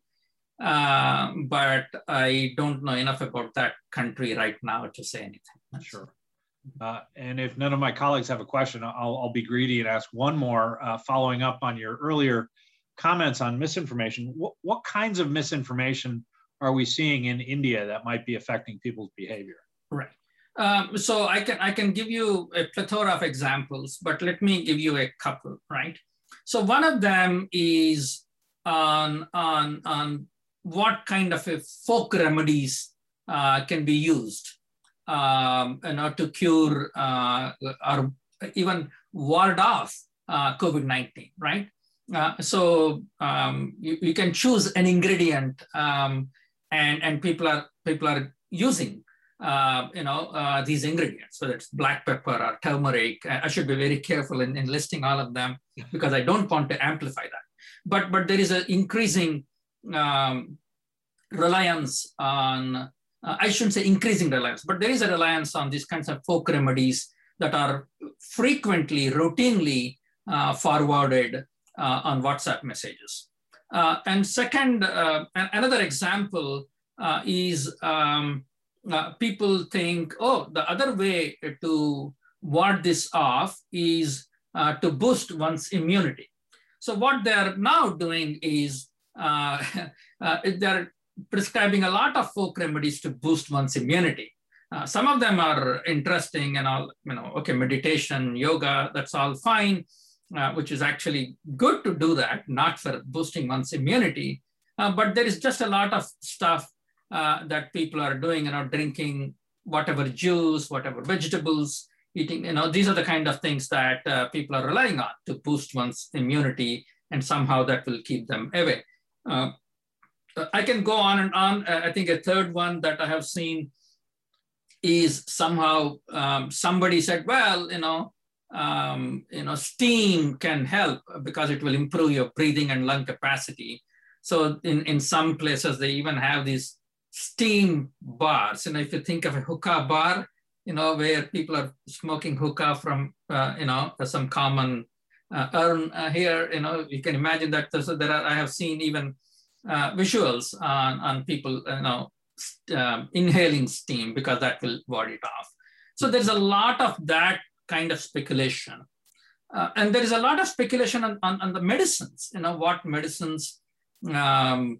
uh, 0.59 1.31
but 1.45 1.85
I 2.07 2.55
don't 2.57 2.83
know 2.83 2.95
enough 2.95 3.21
about 3.21 3.53
that 3.53 3.73
country 3.91 4.35
right 4.35 4.55
now 4.63 4.87
to 4.87 5.03
say 5.03 5.19
anything. 5.19 5.39
Sure. 5.81 6.09
Uh, 6.81 7.01
and 7.15 7.39
if 7.39 7.57
none 7.57 7.73
of 7.73 7.79
my 7.79 7.91
colleagues 7.91 8.27
have 8.27 8.41
a 8.41 8.45
question, 8.45 8.83
I'll, 8.83 9.19
I'll 9.21 9.31
be 9.31 9.43
greedy 9.43 9.81
and 9.81 9.87
ask 9.87 10.09
one 10.11 10.35
more, 10.35 10.83
uh, 10.83 10.97
following 10.97 11.43
up 11.43 11.59
on 11.61 11.77
your 11.77 11.97
earlier 11.97 12.49
comments 12.97 13.39
on 13.39 13.59
misinformation. 13.59 14.33
What, 14.35 14.53
what 14.63 14.83
kinds 14.83 15.19
of 15.19 15.29
misinformation 15.29 16.25
are 16.61 16.71
we 16.71 16.85
seeing 16.85 17.25
in 17.25 17.41
India 17.41 17.85
that 17.85 18.05
might 18.05 18.25
be 18.25 18.35
affecting 18.35 18.79
people's 18.79 19.11
behavior? 19.17 19.57
Right. 19.91 20.09
Um, 20.57 20.97
so 20.97 21.27
I 21.27 21.41
can 21.41 21.57
I 21.59 21.71
can 21.71 21.91
give 21.91 22.09
you 22.09 22.49
a 22.55 22.65
plethora 22.73 23.11
of 23.11 23.23
examples, 23.23 23.97
but 24.01 24.21
let 24.21 24.41
me 24.41 24.63
give 24.63 24.79
you 24.79 24.97
a 24.97 25.11
couple. 25.19 25.57
Right. 25.69 25.97
So 26.45 26.61
one 26.61 26.83
of 26.83 27.01
them 27.01 27.49
is 27.51 28.23
on 28.65 29.27
on 29.33 29.81
on 29.85 30.27
what 30.63 31.05
kind 31.05 31.33
of 31.33 31.47
a 31.47 31.59
folk 31.59 32.13
remedies 32.13 32.95
uh, 33.27 33.65
can 33.65 33.85
be 33.85 33.93
used, 33.93 34.49
um, 35.07 35.79
you 35.83 35.93
know, 35.93 36.09
to 36.11 36.29
cure 36.29 36.89
uh, 36.95 37.51
or 37.87 38.11
even 38.55 38.89
ward 39.13 39.59
off 39.59 39.95
uh, 40.27 40.57
COVID-19, 40.57 41.31
right? 41.37 41.69
Uh, 42.13 42.33
so 42.39 43.03
um, 43.19 43.73
you, 43.79 43.97
you, 44.01 44.13
can 44.13 44.31
choose 44.31 44.71
an 44.73 44.85
ingredient 44.85 45.63
um, 45.73 46.29
and, 46.75 47.03
and 47.03 47.21
people 47.21 47.47
are 47.47 47.61
people 47.85 48.07
are 48.07 48.23
using 48.51 48.93
uh, 49.49 49.81
you 49.93 50.03
know 50.07 50.19
uh, 50.41 50.59
these 50.69 50.83
ingredients 50.91 51.35
whether 51.39 51.55
it's 51.57 51.69
black 51.69 52.05
pepper 52.05 52.37
or 52.47 52.53
turmeric. 52.61 53.17
I 53.25 53.47
should 53.47 53.67
be 53.67 53.75
very 53.85 53.99
careful 53.99 54.41
in, 54.41 54.51
in 54.57 54.67
listing 54.67 55.03
all 55.03 55.19
of 55.25 55.33
them 55.33 55.57
because 55.91 56.13
i 56.13 56.21
don't 56.29 56.49
want 56.49 56.69
to 56.69 56.85
amplify 56.91 57.25
that. 57.33 57.45
But 57.85 58.11
but 58.13 58.27
there 58.27 58.39
is 58.45 58.51
an 58.51 58.65
increasing 58.67 59.31
um, 60.01 60.57
reliance 61.31 61.93
on 62.17 62.75
uh, 62.75 63.35
i 63.45 63.49
shouldn't 63.49 63.73
say 63.77 63.85
increasing 63.85 64.29
reliance 64.29 64.63
but 64.69 64.79
there 64.79 64.93
is 64.95 65.01
a 65.01 65.11
reliance 65.15 65.51
on 65.55 65.69
these 65.69 65.87
kinds 65.93 66.07
of 66.07 66.23
folk 66.25 66.47
remedies 66.57 66.97
that 67.39 67.53
are 67.53 67.87
frequently 68.39 69.09
routinely 69.11 69.97
uh, 70.27 70.53
forwarded 70.53 71.45
uh, 71.77 72.01
on 72.03 72.21
WhatsApp 72.21 72.63
messages. 72.63 73.29
Uh, 73.73 73.97
and 74.05 74.25
second, 74.25 74.83
uh, 74.83 75.25
another 75.35 75.81
example 75.81 76.65
is 77.25 77.75
um, 77.81 78.45
people 79.19 79.63
think, 79.71 80.13
oh, 80.19 80.47
the 80.51 80.69
other 80.69 80.93
way 80.93 81.37
to 81.61 82.13
ward 82.41 82.83
this 82.83 83.09
off 83.13 83.59
is 83.71 84.27
to 84.81 84.91
boost 84.91 85.31
one's 85.31 85.69
immunity. 85.69 86.29
So 86.79 86.93
what 86.93 87.23
they're 87.23 87.57
now 87.57 87.89
doing 87.89 88.37
is 88.41 88.87
uh, 89.19 89.63
uh, 90.21 90.37
they're 90.57 90.93
prescribing 91.31 91.83
a 91.83 91.89
lot 91.89 92.15
of 92.15 92.31
folk 92.31 92.57
remedies 92.57 93.01
to 93.01 93.09
boost 93.09 93.49
one's 93.49 93.75
immunity. 93.75 94.31
Uh, 94.71 94.85
some 94.85 95.07
of 95.07 95.19
them 95.19 95.39
are 95.39 95.83
interesting 95.85 96.57
and 96.57 96.67
all, 96.67 96.91
you 97.05 97.15
know, 97.15 97.31
okay, 97.37 97.53
meditation, 97.53 98.35
yoga, 98.35 98.91
that's 98.93 99.15
all 99.15 99.33
fine 99.35 99.85
uh, 100.35 100.53
which 100.53 100.71
is 100.71 100.81
actually 100.81 101.37
good 101.55 101.83
to 101.83 101.93
do 101.93 102.15
that, 102.15 102.47
not 102.47 102.79
for 102.79 103.01
boosting 103.05 103.47
one's 103.47 103.73
immunity. 103.73 104.41
Uh, 104.77 104.91
but 104.91 105.13
there 105.13 105.25
is 105.25 105.39
just 105.39 105.61
a 105.61 105.67
lot 105.67 105.93
of 105.93 106.05
stuff 106.21 106.69
uh, 107.11 107.45
that 107.47 107.71
people 107.73 108.01
are 108.01 108.17
doing, 108.17 108.45
you 108.45 108.51
know, 108.51 108.65
drinking 108.65 109.33
whatever 109.63 110.07
juice, 110.09 110.69
whatever 110.69 111.01
vegetables, 111.01 111.87
eating, 112.15 112.45
you 112.45 112.53
know, 112.53 112.69
these 112.69 112.87
are 112.87 112.93
the 112.93 113.03
kind 113.03 113.27
of 113.27 113.39
things 113.41 113.67
that 113.69 114.05
uh, 114.07 114.29
people 114.29 114.55
are 114.55 114.65
relying 114.65 114.99
on 114.99 115.09
to 115.25 115.35
boost 115.35 115.75
one's 115.75 116.09
immunity, 116.13 116.85
and 117.11 117.23
somehow 117.23 117.63
that 117.63 117.85
will 117.85 118.01
keep 118.03 118.27
them 118.27 118.49
away. 118.53 118.83
Uh, 119.29 119.51
I 120.53 120.63
can 120.63 120.83
go 120.83 120.97
on 120.97 121.19
and 121.19 121.33
on. 121.33 121.65
I 121.65 121.91
think 121.91 122.09
a 122.09 122.17
third 122.17 122.53
one 122.53 122.81
that 122.81 122.99
I 122.99 123.07
have 123.07 123.25
seen 123.25 123.71
is 124.81 125.23
somehow 125.27 125.95
um, 126.11 126.51
somebody 126.51 127.01
said, 127.01 127.25
well, 127.25 127.71
you 127.71 127.79
know, 127.79 128.13
um, 128.55 129.25
you 129.29 129.43
know, 129.43 129.55
steam 129.55 130.35
can 130.35 130.65
help 130.65 131.01
because 131.23 131.49
it 131.49 131.61
will 131.61 131.75
improve 131.75 132.11
your 132.11 132.31
breathing 132.35 132.71
and 132.71 132.85
lung 132.85 133.05
capacity. 133.05 133.83
So 134.21 134.59
in, 134.63 134.85
in 134.85 134.99
some 134.99 135.37
places, 135.37 135.77
they 135.77 135.91
even 135.91 136.17
have 136.17 136.45
these 136.45 136.77
steam 137.11 137.89
bars. 138.01 138.65
You 138.65 138.73
know, 138.73 138.79
if 138.79 138.93
you 138.93 139.01
think 139.01 139.25
of 139.25 139.35
a 139.35 139.41
hookah 139.41 139.85
bar, 139.89 140.27
you 140.63 140.73
know, 140.73 140.95
where 140.95 141.23
people 141.23 141.55
are 141.55 141.73
smoking 141.87 142.37
hookah 142.37 142.75
from, 142.75 143.13
uh, 143.29 143.55
you 143.59 143.65
know, 143.65 143.91
some 144.05 144.29
common 144.29 144.85
uh, 145.33 145.47
urn 145.53 145.91
uh, 145.91 146.09
here, 146.09 146.51
you 146.51 146.61
know, 146.61 146.85
you 146.89 147.01
can 147.01 147.15
imagine 147.15 147.51
that 147.51 147.69
there 147.71 148.11
are, 148.11 148.23
I 148.23 148.33
have 148.33 148.51
seen 148.51 148.81
even 148.81 149.15
uh, 149.69 149.91
visuals 149.91 150.59
on, 150.61 150.99
on 151.01 151.25
people, 151.25 151.61
you 151.67 151.81
know, 151.81 152.09
um, 152.75 153.09
inhaling 153.13 153.67
steam 153.67 154.13
because 154.13 154.39
that 154.39 154.61
will 154.61 154.79
ward 154.87 155.11
it 155.11 155.23
off. 155.23 155.49
So 155.95 156.09
there's 156.09 156.27
a 156.27 156.33
lot 156.33 156.81
of 156.81 156.97
that 157.07 157.39
kind 157.67 157.91
of 157.91 157.99
speculation. 157.99 158.85
Uh, 159.53 159.69
and 159.75 159.93
there 159.93 160.03
is 160.03 160.11
a 160.11 160.19
lot 160.19 160.39
of 160.39 160.47
speculation 160.47 161.03
on, 161.03 161.19
on, 161.23 161.39
on 161.41 161.53
the 161.53 161.61
medicines, 161.61 162.29
you 162.33 162.41
know, 162.41 162.57
what 162.57 162.85
medicines 162.85 163.61
um, 164.13 164.79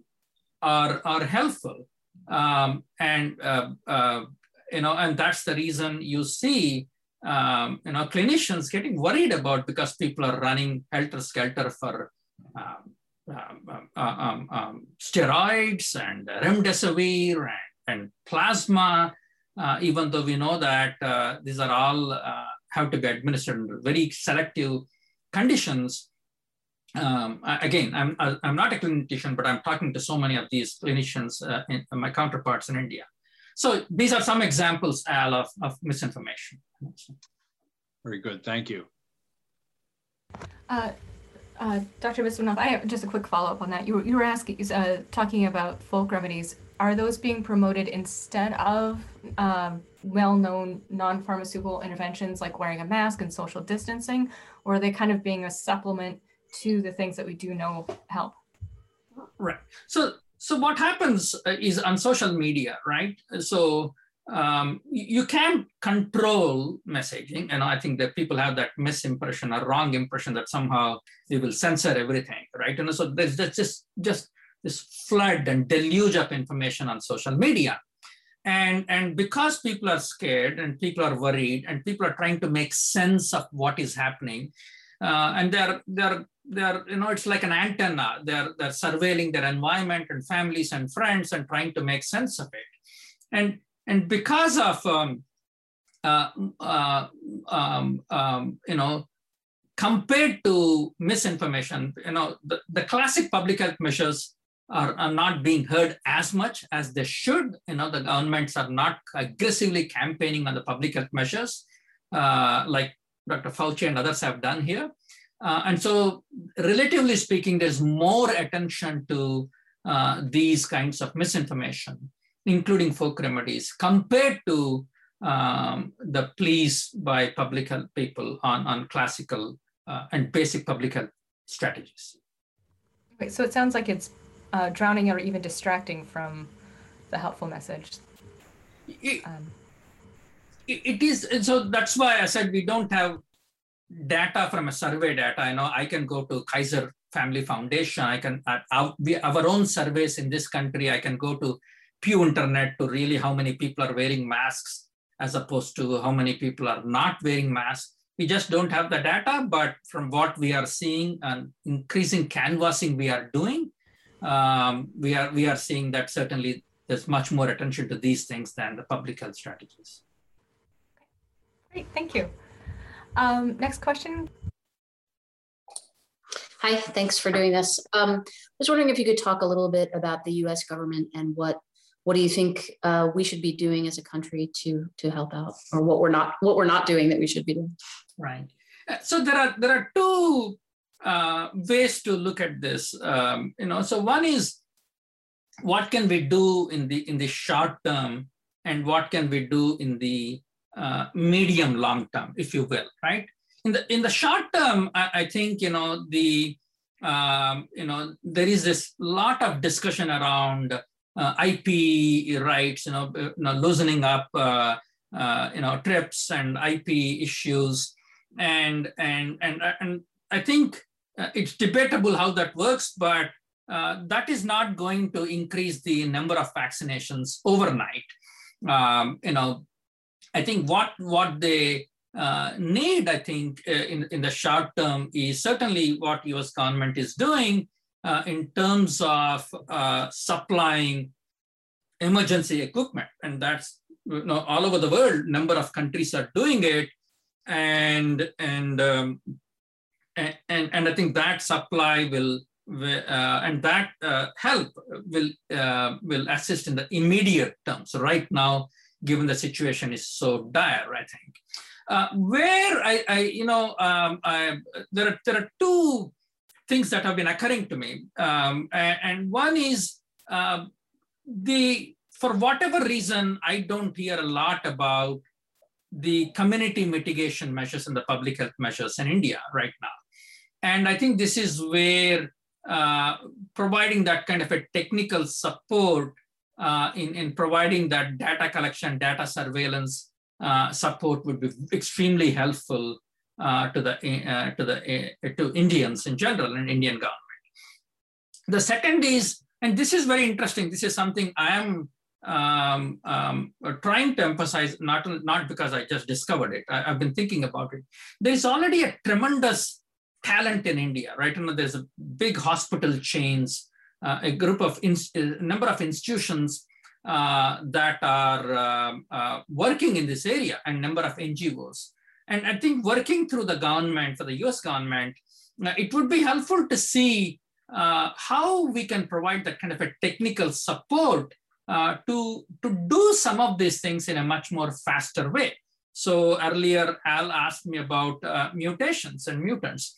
are, 0.60 1.00
are 1.04 1.24
helpful. 1.24 1.88
Um, 2.28 2.84
and, 2.98 3.40
uh, 3.40 3.70
uh, 3.86 4.24
you 4.72 4.80
know, 4.80 4.94
and 4.94 5.16
that's 5.16 5.44
the 5.44 5.54
reason 5.54 6.02
you 6.02 6.24
see, 6.24 6.88
um, 7.24 7.80
you 7.84 7.92
know, 7.92 8.06
clinicians 8.06 8.70
getting 8.70 9.00
worried 9.00 9.32
about 9.32 9.66
because 9.66 9.96
people 9.96 10.24
are 10.24 10.40
running 10.40 10.84
helter-skelter 10.92 11.70
for 11.70 12.12
um, 12.56 12.92
um, 13.28 13.90
um, 13.96 14.48
uh, 14.52 14.72
steroids 15.00 15.98
and 15.98 16.28
remdesivir 16.28 17.48
and, 17.48 17.50
and 17.86 18.10
plasma, 18.26 19.14
uh, 19.58 19.78
even 19.80 20.10
though 20.10 20.22
we 20.22 20.36
know 20.36 20.58
that 20.58 20.94
uh, 21.02 21.36
these 21.42 21.58
are 21.58 21.70
all 21.70 22.12
have 22.76 22.90
to 22.92 22.98
be 22.98 23.08
administered 23.08 23.58
under 23.60 23.80
very 23.82 24.10
selective 24.10 24.82
conditions. 25.32 26.10
Um, 26.94 27.40
again, 27.68 27.92
I'm, 27.94 28.16
I'm 28.44 28.56
not 28.56 28.72
a 28.72 28.76
clinician, 28.76 29.36
but 29.36 29.46
I'm 29.46 29.60
talking 29.62 29.92
to 29.94 30.00
so 30.00 30.16
many 30.16 30.36
of 30.36 30.46
these 30.50 30.78
clinicians, 30.82 31.32
uh, 31.46 31.62
in, 31.68 31.84
my 31.92 32.10
counterparts 32.10 32.68
in 32.68 32.76
India. 32.76 33.04
So 33.54 33.84
these 33.90 34.12
are 34.12 34.20
some 34.20 34.40
examples, 34.42 35.02
Al, 35.08 35.34
of, 35.34 35.48
of 35.62 35.76
misinformation. 35.82 36.60
Very 38.04 38.20
good, 38.20 38.44
thank 38.44 38.70
you. 38.70 38.84
Uh, 40.68 40.90
uh, 41.58 41.80
Dr. 42.00 42.22
Viswanath, 42.22 42.58
I 42.58 42.68
have 42.68 42.86
just 42.86 43.04
a 43.04 43.06
quick 43.06 43.26
follow-up 43.26 43.62
on 43.62 43.70
that. 43.70 43.86
You 43.88 43.94
were, 43.94 44.04
you 44.04 44.16
were 44.16 44.22
asking, 44.22 44.56
uh, 44.72 44.98
talking 45.10 45.46
about 45.46 45.82
folk 45.82 46.12
remedies. 46.12 46.56
Are 46.78 46.94
those 46.94 47.16
being 47.16 47.42
promoted 47.42 47.88
instead 47.88 48.52
of 48.54 49.02
um, 49.38 49.82
well-known 50.02 50.82
non-pharmaceutical 50.90 51.80
interventions 51.80 52.40
like 52.40 52.58
wearing 52.58 52.80
a 52.80 52.84
mask 52.84 53.22
and 53.22 53.32
social 53.32 53.62
distancing, 53.62 54.30
or 54.64 54.74
are 54.74 54.78
they 54.78 54.90
kind 54.90 55.10
of 55.10 55.22
being 55.22 55.46
a 55.46 55.50
supplement 55.50 56.20
to 56.60 56.82
the 56.82 56.92
things 56.92 57.16
that 57.16 57.26
we 57.26 57.34
do 57.34 57.54
know 57.54 57.86
help? 58.08 58.34
Right. 59.38 59.58
So, 59.86 60.14
so 60.38 60.56
what 60.58 60.78
happens 60.78 61.34
uh, 61.46 61.56
is 61.58 61.78
on 61.78 61.96
social 61.96 62.32
media, 62.32 62.78
right? 62.86 63.16
So 63.40 63.94
um, 64.30 64.80
you 64.90 65.24
can 65.24 65.66
control 65.80 66.78
messaging. 66.86 67.48
And 67.50 67.62
I 67.62 67.78
think 67.78 67.98
that 68.00 68.14
people 68.16 68.36
have 68.36 68.56
that 68.56 68.70
misimpression 68.78 69.56
or 69.56 69.66
wrong 69.66 69.94
impression 69.94 70.34
that 70.34 70.48
somehow 70.48 70.98
they 71.30 71.38
will 71.38 71.52
censor 71.52 71.90
everything, 71.90 72.44
right? 72.54 72.78
And 72.78 72.94
so 72.94 73.10
there's 73.10 73.36
just, 73.36 73.86
just 74.00 74.28
this 74.66 74.80
flood 75.08 75.42
and 75.52 75.68
deluge 75.74 76.16
of 76.22 76.32
information 76.40 76.86
on 76.92 77.08
social 77.12 77.36
media. 77.46 77.74
And, 78.44 78.78
and 78.88 79.16
because 79.22 79.54
people 79.68 79.88
are 79.94 80.00
scared 80.14 80.58
and 80.62 80.80
people 80.84 81.04
are 81.08 81.18
worried 81.26 81.62
and 81.68 81.84
people 81.84 82.04
are 82.08 82.16
trying 82.20 82.38
to 82.40 82.50
make 82.50 82.72
sense 82.74 83.26
of 83.38 83.44
what 83.50 83.76
is 83.84 83.92
happening, 84.04 84.42
uh, 85.08 85.30
and 85.38 85.46
they're, 85.52 85.82
they're, 85.96 86.20
they're, 86.56 86.84
you 86.90 86.98
know, 87.00 87.10
it's 87.14 87.26
like 87.26 87.44
an 87.48 87.52
antenna. 87.52 88.08
They're, 88.28 88.50
they're 88.58 88.78
surveilling 88.84 89.32
their 89.32 89.46
environment 89.56 90.06
and 90.10 90.26
families 90.34 90.70
and 90.72 90.92
friends 90.92 91.32
and 91.32 91.48
trying 91.48 91.72
to 91.74 91.82
make 91.90 92.04
sense 92.04 92.34
of 92.44 92.48
it. 92.52 92.70
And 93.38 93.48
and 93.88 94.08
because 94.08 94.58
of, 94.58 94.84
um, 94.86 95.24
uh, 96.04 96.30
uh, 96.60 97.06
um, 97.48 98.02
um, 98.10 98.60
you 98.68 98.76
know, 98.76 99.06
compared 99.76 100.42
to 100.44 100.94
misinformation, 100.98 101.94
you 102.04 102.12
know, 102.12 102.36
the, 102.44 102.60
the 102.68 102.82
classic 102.82 103.30
public 103.30 103.58
health 103.58 103.76
measures 103.80 104.35
are, 104.68 104.94
are 104.98 105.12
not 105.12 105.42
being 105.42 105.64
heard 105.64 105.98
as 106.06 106.34
much 106.34 106.64
as 106.72 106.92
they 106.92 107.04
should. 107.04 107.56
You 107.68 107.76
know, 107.76 107.90
the 107.90 108.00
governments 108.00 108.56
are 108.56 108.70
not 108.70 108.98
aggressively 109.14 109.86
campaigning 109.86 110.46
on 110.46 110.54
the 110.54 110.62
public 110.62 110.94
health 110.94 111.08
measures 111.12 111.64
uh, 112.12 112.64
like 112.66 112.94
Dr. 113.28 113.50
Fauci 113.50 113.88
and 113.88 113.98
others 113.98 114.20
have 114.20 114.40
done 114.40 114.62
here. 114.62 114.90
Uh, 115.40 115.62
and 115.66 115.80
so, 115.80 116.24
relatively 116.58 117.16
speaking, 117.16 117.58
there's 117.58 117.80
more 117.80 118.30
attention 118.30 119.04
to 119.08 119.48
uh, 119.84 120.22
these 120.24 120.64
kinds 120.66 121.00
of 121.00 121.14
misinformation 121.14 122.10
including 122.46 122.92
folk 122.92 123.20
remedies, 123.20 123.72
compared 123.72 124.40
to 124.46 124.86
um, 125.20 125.92
the 125.98 126.30
pleas 126.36 126.90
by 126.94 127.30
public 127.30 127.68
health 127.68 127.88
people 127.94 128.38
on, 128.42 128.66
on 128.66 128.88
classical 128.88 129.58
uh, 129.86 130.06
and 130.12 130.32
basic 130.32 130.64
public 130.64 130.94
health 130.94 131.10
strategies. 131.44 132.16
Okay, 133.14 133.28
so 133.28 133.42
it 133.42 133.52
sounds 133.52 133.74
like 133.74 133.88
it's 133.88 134.10
uh, 134.52 134.68
drowning 134.70 135.10
or 135.10 135.18
even 135.18 135.40
distracting 135.42 136.04
from 136.04 136.48
the 137.10 137.18
helpful 137.18 137.48
message. 137.48 137.98
It, 138.88 139.26
um, 139.26 139.50
it, 140.66 141.02
is, 141.02 141.28
so 141.42 141.64
that's 141.64 141.96
why 141.96 142.20
I 142.20 142.26
said 142.26 142.52
we 142.52 142.64
don't 142.64 142.90
have 142.92 143.18
data 144.06 144.48
from 144.50 144.68
a 144.68 144.72
survey 144.72 145.14
data. 145.14 145.40
I 145.40 145.52
know 145.52 145.70
I 145.74 145.86
can 145.86 146.06
go 146.06 146.24
to 146.24 146.44
Kaiser 146.44 146.92
Family 147.12 147.42
Foundation. 147.42 148.04
I 148.04 148.18
can, 148.18 148.42
uh, 148.46 148.58
our, 148.72 148.94
our 149.22 149.46
own 149.46 149.66
surveys 149.66 150.18
in 150.18 150.28
this 150.28 150.48
country, 150.48 150.90
I 150.90 150.98
can 150.98 151.16
go 151.16 151.36
to 151.36 151.58
Pew 152.00 152.24
Internet 152.24 152.78
to 152.78 152.88
really 152.88 153.16
how 153.16 153.34
many 153.34 153.54
people 153.54 153.84
are 153.84 153.94
wearing 153.94 154.28
masks 154.28 154.88
as 155.20 155.34
opposed 155.34 155.76
to 155.76 156.00
how 156.02 156.10
many 156.10 156.34
people 156.34 156.68
are 156.68 156.82
not 156.84 157.16
wearing 157.22 157.52
masks. 157.52 157.94
We 158.18 158.26
just 158.26 158.50
don't 158.50 158.72
have 158.72 158.90
the 158.90 158.98
data, 158.98 159.46
but 159.48 159.76
from 159.88 160.10
what 160.10 160.36
we 160.38 160.52
are 160.52 160.66
seeing 160.66 161.18
and 161.22 161.52
increasing 161.64 162.28
canvassing 162.28 162.96
we 162.96 163.08
are 163.08 163.30
doing, 163.32 163.70
um, 164.22 164.88
we 164.98 165.14
are 165.14 165.30
we 165.32 165.48
are 165.48 165.56
seeing 165.56 165.90
that 165.92 166.10
certainly 166.10 166.64
there's 166.88 167.08
much 167.08 167.32
more 167.32 167.48
attention 167.48 167.88
to 167.88 167.96
these 167.98 168.26
things 168.26 168.54
than 168.54 168.76
the 168.76 168.84
public 168.84 169.20
health 169.20 169.36
strategies. 169.36 170.02
Great, 171.72 171.86
thank 171.94 172.14
you. 172.14 172.30
Um, 173.16 173.56
next 173.58 173.80
question. 173.80 174.28
Hi, 176.60 176.76
thanks 176.76 177.18
for 177.18 177.30
doing 177.30 177.52
this. 177.52 177.78
Um, 177.92 178.22
I 178.26 178.58
was 178.58 178.68
wondering 178.68 178.88
if 178.88 178.98
you 178.98 179.04
could 179.04 179.22
talk 179.22 179.42
a 179.42 179.46
little 179.46 179.70
bit 179.70 179.90
about 179.94 180.24
the 180.24 180.32
U.S. 180.44 180.64
government 180.64 181.08
and 181.14 181.36
what 181.36 181.58
what 182.04 182.14
do 182.14 182.22
you 182.22 182.28
think 182.28 182.70
uh, 182.84 183.08
we 183.16 183.24
should 183.24 183.42
be 183.42 183.52
doing 183.52 183.88
as 183.88 183.98
a 183.98 184.02
country 184.02 184.48
to 184.62 184.86
to 184.98 185.10
help 185.10 185.34
out, 185.34 185.54
or 185.72 185.82
what 185.82 185.98
we're 186.00 186.10
not 186.10 186.34
what 186.40 186.56
we're 186.56 186.64
not 186.64 186.86
doing 186.86 187.08
that 187.10 187.18
we 187.18 187.26
should 187.26 187.44
be 187.44 187.54
doing? 187.54 187.76
Right. 188.16 188.46
Uh, 188.88 188.98
so 189.02 189.22
there 189.22 189.34
are 189.34 189.54
there 189.58 189.70
are 189.70 189.90
two 189.94 190.58
uh, 191.06 191.50
ways 191.54 192.02
to 192.02 192.12
look 192.12 192.40
at 192.40 192.60
this. 192.60 192.92
Um, 193.00 193.54
you 193.58 193.66
know, 193.66 193.82
so 193.82 194.00
one 194.00 194.24
is 194.24 194.56
what 195.62 195.90
can 195.90 196.08
we 196.08 196.20
do 196.22 196.68
in 196.70 196.88
the 196.88 197.08
in 197.08 197.16
the 197.16 197.28
short 197.28 197.78
term, 197.84 198.28
and 198.64 198.84
what 198.84 199.10
can 199.12 199.30
we 199.30 199.46
do 199.46 199.76
in 199.78 199.98
the 199.98 200.42
uh, 200.76 201.06
medium 201.14 201.76
long 201.76 202.08
term, 202.12 202.34
if 202.36 202.52
you 202.52 202.64
will, 202.64 202.88
right? 203.02 203.26
In 203.64 203.72
the 203.72 203.92
in 203.92 204.02
the 204.02 204.10
short 204.10 204.52
term, 204.52 204.90
I, 204.94 205.10
I 205.14 205.26
think 205.26 205.62
you 205.62 205.70
know 205.70 206.04
the 206.08 206.56
um, 207.02 207.68
you 207.72 207.86
know 207.86 208.14
there 208.24 208.48
is 208.48 208.64
this 208.64 208.94
lot 208.98 209.42
of 209.42 209.60
discussion 209.60 210.10
around 210.10 210.78
uh, 211.16 211.34
IP 211.46 212.42
rights, 212.42 212.86
you 212.86 212.92
know, 212.92 213.12
uh, 213.16 213.30
you 213.36 213.44
know 213.44 213.52
loosening 213.52 214.02
up, 214.02 214.28
uh, 214.34 214.76
you 215.54 215.60
know, 215.60 215.80
TRIPS 215.84 216.32
and 216.32 216.58
IP 216.58 216.88
issues, 217.22 217.94
and 218.38 218.92
and 218.98 219.38
and 219.40 219.62
and 219.80 220.00
I 220.32 220.40
think 220.40 220.82
it's 221.34 221.56
debatable 221.56 222.16
how 222.16 222.30
that 222.32 222.54
works, 222.56 222.92
but 222.96 223.30
uh, 223.70 224.02
that 224.06 224.28
is 224.28 224.44
not 224.44 224.76
going 224.76 225.10
to 225.12 225.24
increase 225.24 225.82
the 225.82 226.06
number 226.06 226.36
of 226.36 226.52
vaccinations 226.54 227.40
overnight. 227.44 228.04
Um, 228.68 229.18
you 229.22 229.32
know, 229.32 229.66
I 230.34 230.42
think 230.42 230.68
what 230.68 230.92
what 230.98 231.40
they 231.40 231.88
uh, 232.16 232.52
need, 232.58 233.08
I 233.08 233.18
think, 233.18 233.62
uh, 233.66 233.72
in 233.72 234.08
in 234.10 234.22
the 234.22 234.30
short 234.30 234.70
term 234.76 235.10
is 235.12 235.42
certainly 235.42 235.98
what 235.98 236.26
U.S. 236.26 236.50
government 236.50 236.96
is 236.96 237.14
doing, 237.14 237.68
uh, 238.04 238.22
in 238.26 238.48
terms 238.54 239.00
of 239.00 239.52
uh, 239.68 240.08
supplying 240.10 241.12
emergency 242.00 242.62
equipment. 242.62 243.08
And 243.22 243.42
that's 243.42 243.80
you 244.04 244.24
know, 244.24 244.40
all 244.40 244.64
over 244.64 244.78
the 244.78 244.88
world, 244.88 245.26
number 245.26 245.54
of 245.54 245.72
countries 245.72 246.14
are 246.14 246.30
doing 246.34 246.62
it. 246.62 246.88
And, 247.46 248.30
and, 248.38 248.80
um, 248.80 249.20
and, 250.16 250.70
and 250.72 250.88
I 250.88 250.94
think 250.94 251.14
that 251.14 251.42
supply 251.42 252.08
will, 252.10 252.40
uh, 252.70 253.40
and 253.44 253.62
that 253.62 253.90
uh, 254.02 254.26
help 254.36 254.68
will, 255.06 255.30
uh, 255.54 255.96
will 256.02 256.26
assist 256.28 256.66
in 256.66 256.74
the 256.74 256.88
immediate 256.90 257.54
term. 257.64 257.86
So 257.86 258.00
right 258.00 258.26
now, 258.30 258.68
given 259.04 259.26
the 259.26 259.34
situation 259.34 259.92
is 259.92 260.08
so 260.08 260.44
dire, 260.50 260.88
I 260.94 261.04
think. 261.04 261.34
Uh, 261.88 262.08
where 262.14 262.82
I, 262.82 263.04
I, 263.08 263.18
you 263.20 263.44
know, 263.44 263.76
um, 263.78 264.18
I, 264.24 264.58
there, 264.90 265.08
are, 265.08 265.20
there 265.24 265.36
are 265.36 265.50
two 265.60 266.12
things 266.68 266.90
that 266.90 267.04
have 267.04 267.14
been 267.14 267.28
occurring 267.28 267.66
to 267.66 267.76
me. 267.76 268.06
Um, 268.18 268.68
and, 268.72 269.30
one 269.30 269.56
is 269.56 269.96
uh, 270.28 270.64
the, 271.26 271.94
for 272.10 272.32
whatever 272.32 272.80
reason, 272.84 273.38
I 273.46 273.60
don't 273.60 273.96
hear 273.96 274.18
a 274.18 274.26
lot 274.26 274.66
about 274.66 275.20
the 275.92 276.32
community 276.32 276.84
mitigation 276.84 277.54
measures 277.54 277.86
and 277.86 277.96
the 277.96 278.02
public 278.02 278.38
health 278.38 278.52
measures 278.58 278.98
in 278.98 279.06
India 279.06 279.40
right 279.54 279.72
now. 279.80 279.88
And 280.66 280.88
I 280.88 280.96
think 280.96 281.16
this 281.16 281.36
is 281.36 281.64
where 281.64 282.34
uh, 282.68 283.18
providing 283.54 284.02
that 284.04 284.26
kind 284.26 284.42
of 284.42 284.50
a 284.50 284.64
technical 284.74 285.24
support 285.26 286.14
uh, 286.58 286.90
in, 286.96 287.14
in 287.14 287.34
providing 287.34 287.88
that 287.90 288.18
data 288.18 288.50
collection, 288.50 288.98
data 288.98 289.28
surveillance 289.28 290.10
uh, 290.42 290.72
support 290.72 291.24
would 291.24 291.38
be 291.38 291.50
extremely 291.72 292.32
helpful 292.32 292.98
uh, 293.40 293.70
to 293.70 293.80
the 293.80 293.94
uh, 294.32 294.50
to 294.56 294.64
the 294.64 294.76
uh, 295.24 295.28
to 295.38 295.52
Indians 295.54 296.06
in 296.06 296.18
general 296.18 296.56
and 296.56 296.68
Indian 296.68 296.96
government. 296.96 297.42
The 298.48 298.60
second 298.60 299.04
is, 299.04 299.42
and 299.62 299.76
this 299.76 299.92
is 299.92 300.04
very 300.04 300.28
interesting. 300.28 300.70
This 300.70 300.82
is 300.82 300.94
something 300.94 301.32
I 301.36 301.50
am 301.60 301.88
um, 302.24 302.98
um, 303.04 303.54
trying 303.82 304.16
to 304.16 304.24
emphasize, 304.24 304.76
not 304.80 305.06
not 305.24 305.48
because 305.48 305.72
I 305.72 305.84
just 305.84 306.08
discovered 306.08 306.52
it. 306.54 306.64
I, 306.68 306.82
have 306.82 306.98
been 306.98 307.14
thinking 307.14 307.44
about 307.44 307.72
it. 307.72 307.84
There 308.20 308.32
is 308.32 308.44
already 308.44 308.82
a 308.82 308.96
tremendous 309.04 309.80
talent 310.22 310.66
in 310.66 310.78
India, 310.78 311.14
right? 311.18 311.36
You 311.36 311.46
know, 311.46 311.54
there's 311.54 311.74
a 311.74 311.86
big 312.16 312.36
hospital 312.36 312.98
chains, 312.98 313.68
uh, 314.04 314.18
a 314.22 314.32
group 314.32 314.60
of 314.60 314.80
a 314.82 315.20
number 315.40 315.66
of 315.66 315.80
institutions 315.80 316.66
uh, 317.04 317.58
that 317.64 317.98
are 318.02 318.54
uh, 318.54 318.92
uh, 319.10 319.42
working 319.48 319.96
in 319.96 320.06
this 320.06 320.26
area 320.26 320.60
and 320.66 320.82
number 320.82 321.02
of 321.02 321.16
NGOs. 321.16 321.90
And 322.28 322.44
I 322.46 322.56
think 322.56 322.84
working 322.84 323.28
through 323.28 323.44
the 323.44 323.56
government, 323.56 324.18
for 324.18 324.24
the 324.24 324.34
US 324.44 324.60
government, 324.60 325.16
it 325.58 325.94
would 325.94 326.08
be 326.08 326.22
helpful 326.22 326.66
to 326.68 326.76
see 326.76 327.40
uh, 327.72 328.10
how 328.16 328.66
we 328.66 328.86
can 328.86 329.06
provide 329.06 329.44
that 329.44 329.60
kind 329.60 329.72
of 329.72 329.80
a 329.80 329.92
technical 330.02 330.52
support 330.52 331.34
uh, 331.68 331.96
to, 332.06 332.44
to 332.62 332.78
do 332.86 333.12
some 333.12 333.40
of 333.40 333.58
these 333.58 333.80
things 333.80 334.08
in 334.08 334.16
a 334.16 334.24
much 334.24 334.52
more 334.52 334.72
faster 334.72 335.30
way. 335.30 335.56
So 335.92 336.40
earlier, 336.40 336.98
Al 337.06 337.32
asked 337.32 337.66
me 337.66 337.78
about 337.78 338.22
uh, 338.22 338.50
mutations 338.54 339.26
and 339.26 339.42
mutants. 339.42 339.94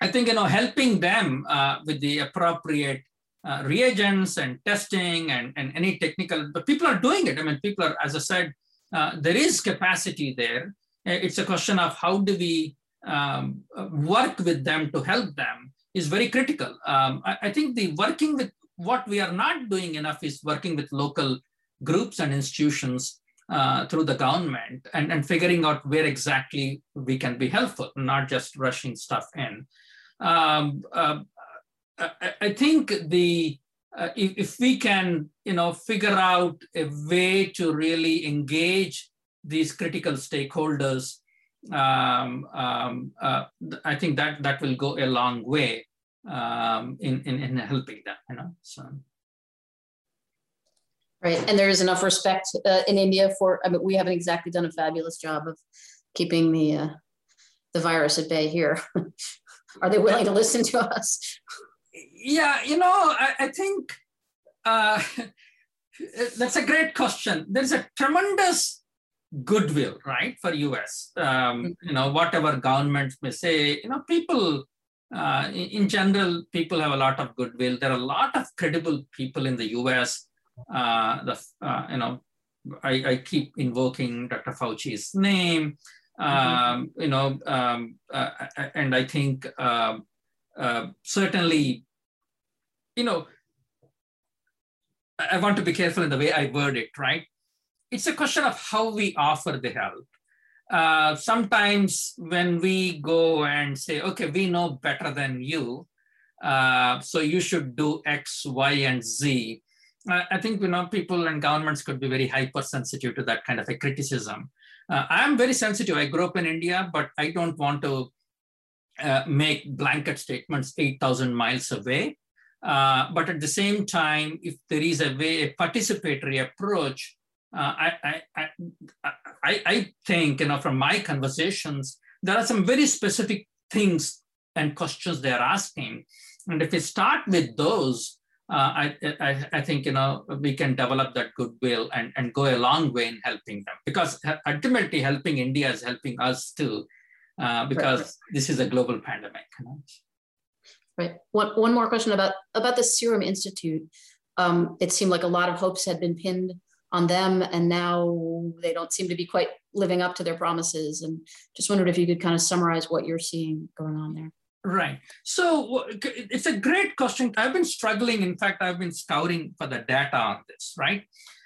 I 0.00 0.08
think 0.08 0.28
you 0.28 0.34
know 0.34 0.44
helping 0.44 1.00
them 1.00 1.46
with 1.86 2.00
the 2.00 2.20
appropriate 2.20 3.02
uh, 3.44 3.62
reagents 3.66 4.38
and 4.38 4.58
testing 4.64 5.30
and, 5.30 5.52
and 5.56 5.70
any 5.76 5.98
technical, 5.98 6.50
but 6.52 6.66
people 6.66 6.86
are 6.86 6.98
doing 6.98 7.26
it. 7.26 7.38
I 7.38 7.42
mean, 7.42 7.60
people 7.62 7.84
are, 7.84 7.96
as 8.02 8.16
I 8.16 8.18
said, 8.18 8.54
uh, 8.92 9.12
there 9.20 9.36
is 9.36 9.60
capacity 9.60 10.34
there. 10.34 10.74
It's 11.04 11.36
a 11.36 11.44
question 11.44 11.78
of 11.78 11.94
how 11.94 12.18
do 12.18 12.36
we 12.38 12.74
um, 13.06 13.62
work 13.92 14.38
with 14.38 14.64
them 14.64 14.90
to 14.92 15.02
help 15.02 15.36
them 15.36 15.72
is 15.92 16.06
very 16.06 16.28
critical. 16.30 16.74
Um, 16.86 17.22
I, 17.26 17.36
I, 17.42 17.52
think 17.52 17.76
the 17.76 17.92
working 17.98 18.34
with 18.34 18.50
what 18.76 19.06
we 19.06 19.20
are 19.20 19.32
not 19.32 19.68
doing 19.68 19.96
enough 19.96 20.22
is 20.22 20.42
working 20.42 20.74
with 20.74 20.90
local 20.90 21.38
groups 21.82 22.20
and 22.20 22.32
institutions 22.32 23.20
uh, 23.50 23.86
through 23.86 24.04
the 24.04 24.14
government 24.14 24.86
and, 24.94 25.12
and 25.12 25.26
figuring 25.26 25.66
out 25.66 25.86
where 25.86 26.06
exactly 26.06 26.80
we 26.94 27.18
can 27.18 27.36
be 27.36 27.48
helpful, 27.48 27.90
not 27.96 28.28
just 28.28 28.56
rushing 28.56 28.96
stuff 28.96 29.28
in. 29.36 29.66
Um, 30.20 30.84
uh, 30.92 31.20
I, 31.98 32.34
I 32.40 32.52
think 32.52 32.92
the 33.08 33.58
uh, 33.96 34.08
if, 34.16 34.32
if 34.36 34.60
we 34.60 34.78
can 34.78 35.30
you 35.44 35.52
know 35.52 35.72
figure 35.72 36.16
out 36.16 36.60
a 36.74 36.88
way 37.08 37.46
to 37.46 37.72
really 37.72 38.26
engage 38.26 39.10
these 39.44 39.72
critical 39.72 40.14
stakeholders 40.14 41.18
um, 41.72 42.46
um, 42.54 43.12
uh, 43.20 43.44
I 43.84 43.94
think 43.94 44.16
that 44.16 44.42
that 44.42 44.60
will 44.60 44.74
go 44.74 44.98
a 44.98 45.06
long 45.06 45.44
way 45.44 45.86
um, 46.30 46.96
in, 47.00 47.22
in, 47.22 47.42
in 47.42 47.56
helping 47.56 48.02
them 48.04 48.16
you 48.28 48.36
know 48.36 48.54
so. 48.62 48.82
Right 51.22 51.42
and 51.48 51.58
there 51.58 51.70
is 51.70 51.80
enough 51.80 52.02
respect 52.02 52.48
uh, 52.66 52.82
in 52.86 52.98
India 52.98 53.30
for 53.38 53.60
I 53.64 53.68
mean 53.68 53.82
we 53.82 53.94
haven't 53.94 54.12
exactly 54.12 54.52
done 54.52 54.66
a 54.66 54.72
fabulous 54.72 55.16
job 55.16 55.46
of 55.46 55.58
keeping 56.14 56.52
the 56.52 56.76
uh, 56.76 56.88
the 57.72 57.80
virus 57.80 58.18
at 58.18 58.28
bay 58.28 58.48
here 58.48 58.78
are 59.82 59.90
they 59.90 59.98
willing 59.98 60.24
to 60.24 60.30
listen 60.30 60.62
to 60.62 60.78
us 60.78 61.38
yeah, 61.94 62.62
you 62.64 62.76
know, 62.76 62.86
I, 62.90 63.34
I 63.38 63.48
think 63.48 63.92
uh, 64.64 65.02
that's 66.38 66.56
a 66.56 66.64
great 66.64 66.94
question. 66.94 67.46
There's 67.48 67.72
a 67.72 67.86
tremendous 67.96 68.82
goodwill, 69.44 69.98
right, 70.06 70.36
for 70.40 70.52
US. 70.52 71.12
Um, 71.16 71.26
mm-hmm. 71.26 71.70
you 71.82 71.92
know, 71.92 72.10
whatever 72.10 72.56
governments 72.56 73.18
may 73.22 73.30
say, 73.30 73.80
you 73.82 73.88
know, 73.88 74.02
people, 74.08 74.64
uh, 75.14 75.48
in, 75.52 75.82
in, 75.82 75.88
general, 75.88 76.44
people 76.52 76.80
have 76.80 76.92
a 76.92 76.96
lot 76.96 77.20
of 77.20 77.36
goodwill. 77.36 77.78
There 77.78 77.90
are 77.90 77.98
a 77.98 78.10
lot 78.14 78.34
of 78.36 78.46
credible 78.56 79.02
people 79.12 79.46
in 79.46 79.56
the 79.56 79.70
US. 79.72 80.26
Uh, 80.72 81.24
the, 81.24 81.40
uh, 81.60 81.86
you 81.90 81.96
know, 81.98 82.20
I, 82.82 83.04
I, 83.04 83.16
keep 83.16 83.54
invoking 83.58 84.28
Dr. 84.28 84.52
Fauci's 84.52 85.14
name. 85.14 85.76
Mm-hmm. 86.20 86.72
Um, 86.74 86.90
you 86.96 87.08
know, 87.08 87.38
um, 87.46 87.96
uh, 88.12 88.30
and 88.74 88.94
I 88.94 89.04
think 89.04 89.46
um, 89.58 90.06
uh, 90.56 90.86
certainly 91.02 91.84
you 92.96 93.04
know, 93.04 93.26
I 95.18 95.38
want 95.38 95.56
to 95.56 95.62
be 95.62 95.72
careful 95.72 96.02
in 96.02 96.10
the 96.10 96.18
way 96.18 96.32
I 96.32 96.46
word 96.46 96.76
it, 96.76 96.90
right? 96.98 97.24
It's 97.90 98.06
a 98.06 98.12
question 98.12 98.44
of 98.44 98.58
how 98.58 98.90
we 98.90 99.14
offer 99.16 99.52
the 99.52 99.70
help. 99.70 100.06
Uh, 100.70 101.14
sometimes 101.14 102.14
when 102.16 102.60
we 102.60 102.98
go 102.98 103.44
and 103.44 103.78
say, 103.78 104.00
okay, 104.00 104.30
we 104.30 104.48
know 104.48 104.70
better 104.70 105.10
than 105.10 105.42
you, 105.42 105.86
uh, 106.42 107.00
so 107.00 107.20
you 107.20 107.40
should 107.40 107.76
do 107.76 108.02
X, 108.06 108.44
Y, 108.46 108.72
and 108.72 109.04
Z. 109.04 109.62
Uh, 110.10 110.22
I 110.30 110.40
think 110.40 110.60
you 110.60 110.68
know 110.68 110.86
people 110.86 111.26
and 111.26 111.40
governments 111.40 111.82
could 111.82 112.00
be 112.00 112.08
very 112.08 112.26
hypersensitive 112.26 113.14
to 113.14 113.22
that 113.24 113.44
kind 113.44 113.60
of 113.60 113.68
a 113.68 113.76
criticism. 113.76 114.50
Uh, 114.90 115.06
I'm 115.08 115.36
very 115.36 115.54
sensitive. 115.54 115.96
I 115.96 116.06
grew 116.06 116.24
up 116.24 116.36
in 116.36 116.46
India, 116.46 116.90
but 116.92 117.10
I 117.18 117.30
don't 117.30 117.58
want 117.58 117.82
to 117.82 118.12
uh, 119.00 119.24
make 119.26 119.76
blanket 119.76 120.18
statements 120.18 120.74
8,000 120.76 121.34
miles 121.34 121.72
away. 121.72 122.18
Uh, 122.62 123.10
but 123.12 123.28
at 123.28 123.40
the 123.40 123.48
same 123.48 123.84
time, 123.84 124.38
if 124.42 124.56
there 124.70 124.80
is 124.80 125.00
a 125.00 125.14
way, 125.14 125.42
a 125.42 125.54
participatory 125.54 126.40
approach, 126.40 127.16
uh, 127.54 127.74
I, 127.76 128.22
I, 128.36 128.48
I, 129.04 129.62
I, 129.66 129.92
think, 130.06 130.40
you 130.40 130.48
know, 130.48 130.58
from 130.58 130.78
my 130.78 130.98
conversations, 131.00 131.98
there 132.22 132.36
are 132.36 132.46
some 132.46 132.64
very 132.64 132.86
specific 132.86 133.46
things 133.70 134.22
and 134.56 134.74
questions 134.74 135.20
they're 135.20 135.38
asking. 135.38 136.04
And 136.48 136.62
if 136.62 136.72
we 136.72 136.80
start 136.80 137.26
with 137.28 137.56
those, 137.56 138.18
I, 138.48 138.96
I, 139.20 139.46
I, 139.52 139.60
think, 139.62 139.86
you 139.86 139.92
know, 139.92 140.24
we 140.40 140.54
can 140.54 140.74
develop 140.74 141.14
that 141.14 141.34
goodwill 141.34 141.88
and, 141.94 142.12
and 142.16 142.34
go 142.34 142.44
a 142.44 142.58
long 142.58 142.92
way 142.92 143.08
in 143.08 143.20
helping 143.24 143.64
them 143.64 143.74
because 143.86 144.20
ultimately 144.46 145.00
helping 145.00 145.38
India 145.38 145.70
is 145.70 145.82
helping 145.82 146.20
us 146.20 146.52
too, 146.52 146.86
uh, 147.40 147.64
because 147.66 148.00
right. 148.00 148.34
this 148.34 148.50
is 148.50 148.60
a 148.60 148.66
global 148.66 149.00
pandemic. 149.00 149.46
You 149.58 149.64
know? 149.64 149.82
Right. 150.98 151.14
One, 151.32 151.48
one 151.56 151.72
more 151.72 151.88
question 151.88 152.12
about, 152.12 152.34
about 152.54 152.76
the 152.76 152.84
Serum 152.84 153.22
Institute. 153.22 153.82
Um, 154.36 154.76
it 154.80 154.92
seemed 154.92 155.10
like 155.10 155.22
a 155.22 155.28
lot 155.28 155.48
of 155.48 155.56
hopes 155.56 155.84
had 155.86 156.00
been 156.00 156.14
pinned 156.14 156.52
on 156.92 157.06
them, 157.06 157.42
and 157.42 157.68
now 157.68 158.44
they 158.62 158.72
don't 158.72 158.92
seem 158.92 159.08
to 159.08 159.16
be 159.16 159.26
quite 159.26 159.48
living 159.74 160.02
up 160.02 160.14
to 160.16 160.24
their 160.24 160.36
promises. 160.36 161.02
And 161.02 161.20
just 161.56 161.70
wondered 161.70 161.88
if 161.88 161.98
you 161.98 162.06
could 162.06 162.20
kind 162.20 162.34
of 162.34 162.40
summarize 162.40 162.90
what 162.90 163.06
you're 163.06 163.18
seeing 163.18 163.68
going 163.76 163.96
on 163.96 164.14
there. 164.14 164.30
Right. 164.64 165.00
So 165.24 165.84
it's 165.90 166.46
a 166.46 166.56
great 166.56 166.96
question. 166.96 167.34
I've 167.36 167.52
been 167.52 167.66
struggling. 167.66 168.22
In 168.22 168.38
fact, 168.38 168.62
I've 168.62 168.78
been 168.78 168.92
scouring 168.92 169.54
for 169.58 169.66
the 169.66 169.84
data 169.86 170.16
on 170.16 170.38
this, 170.48 170.74
right? 170.78 171.04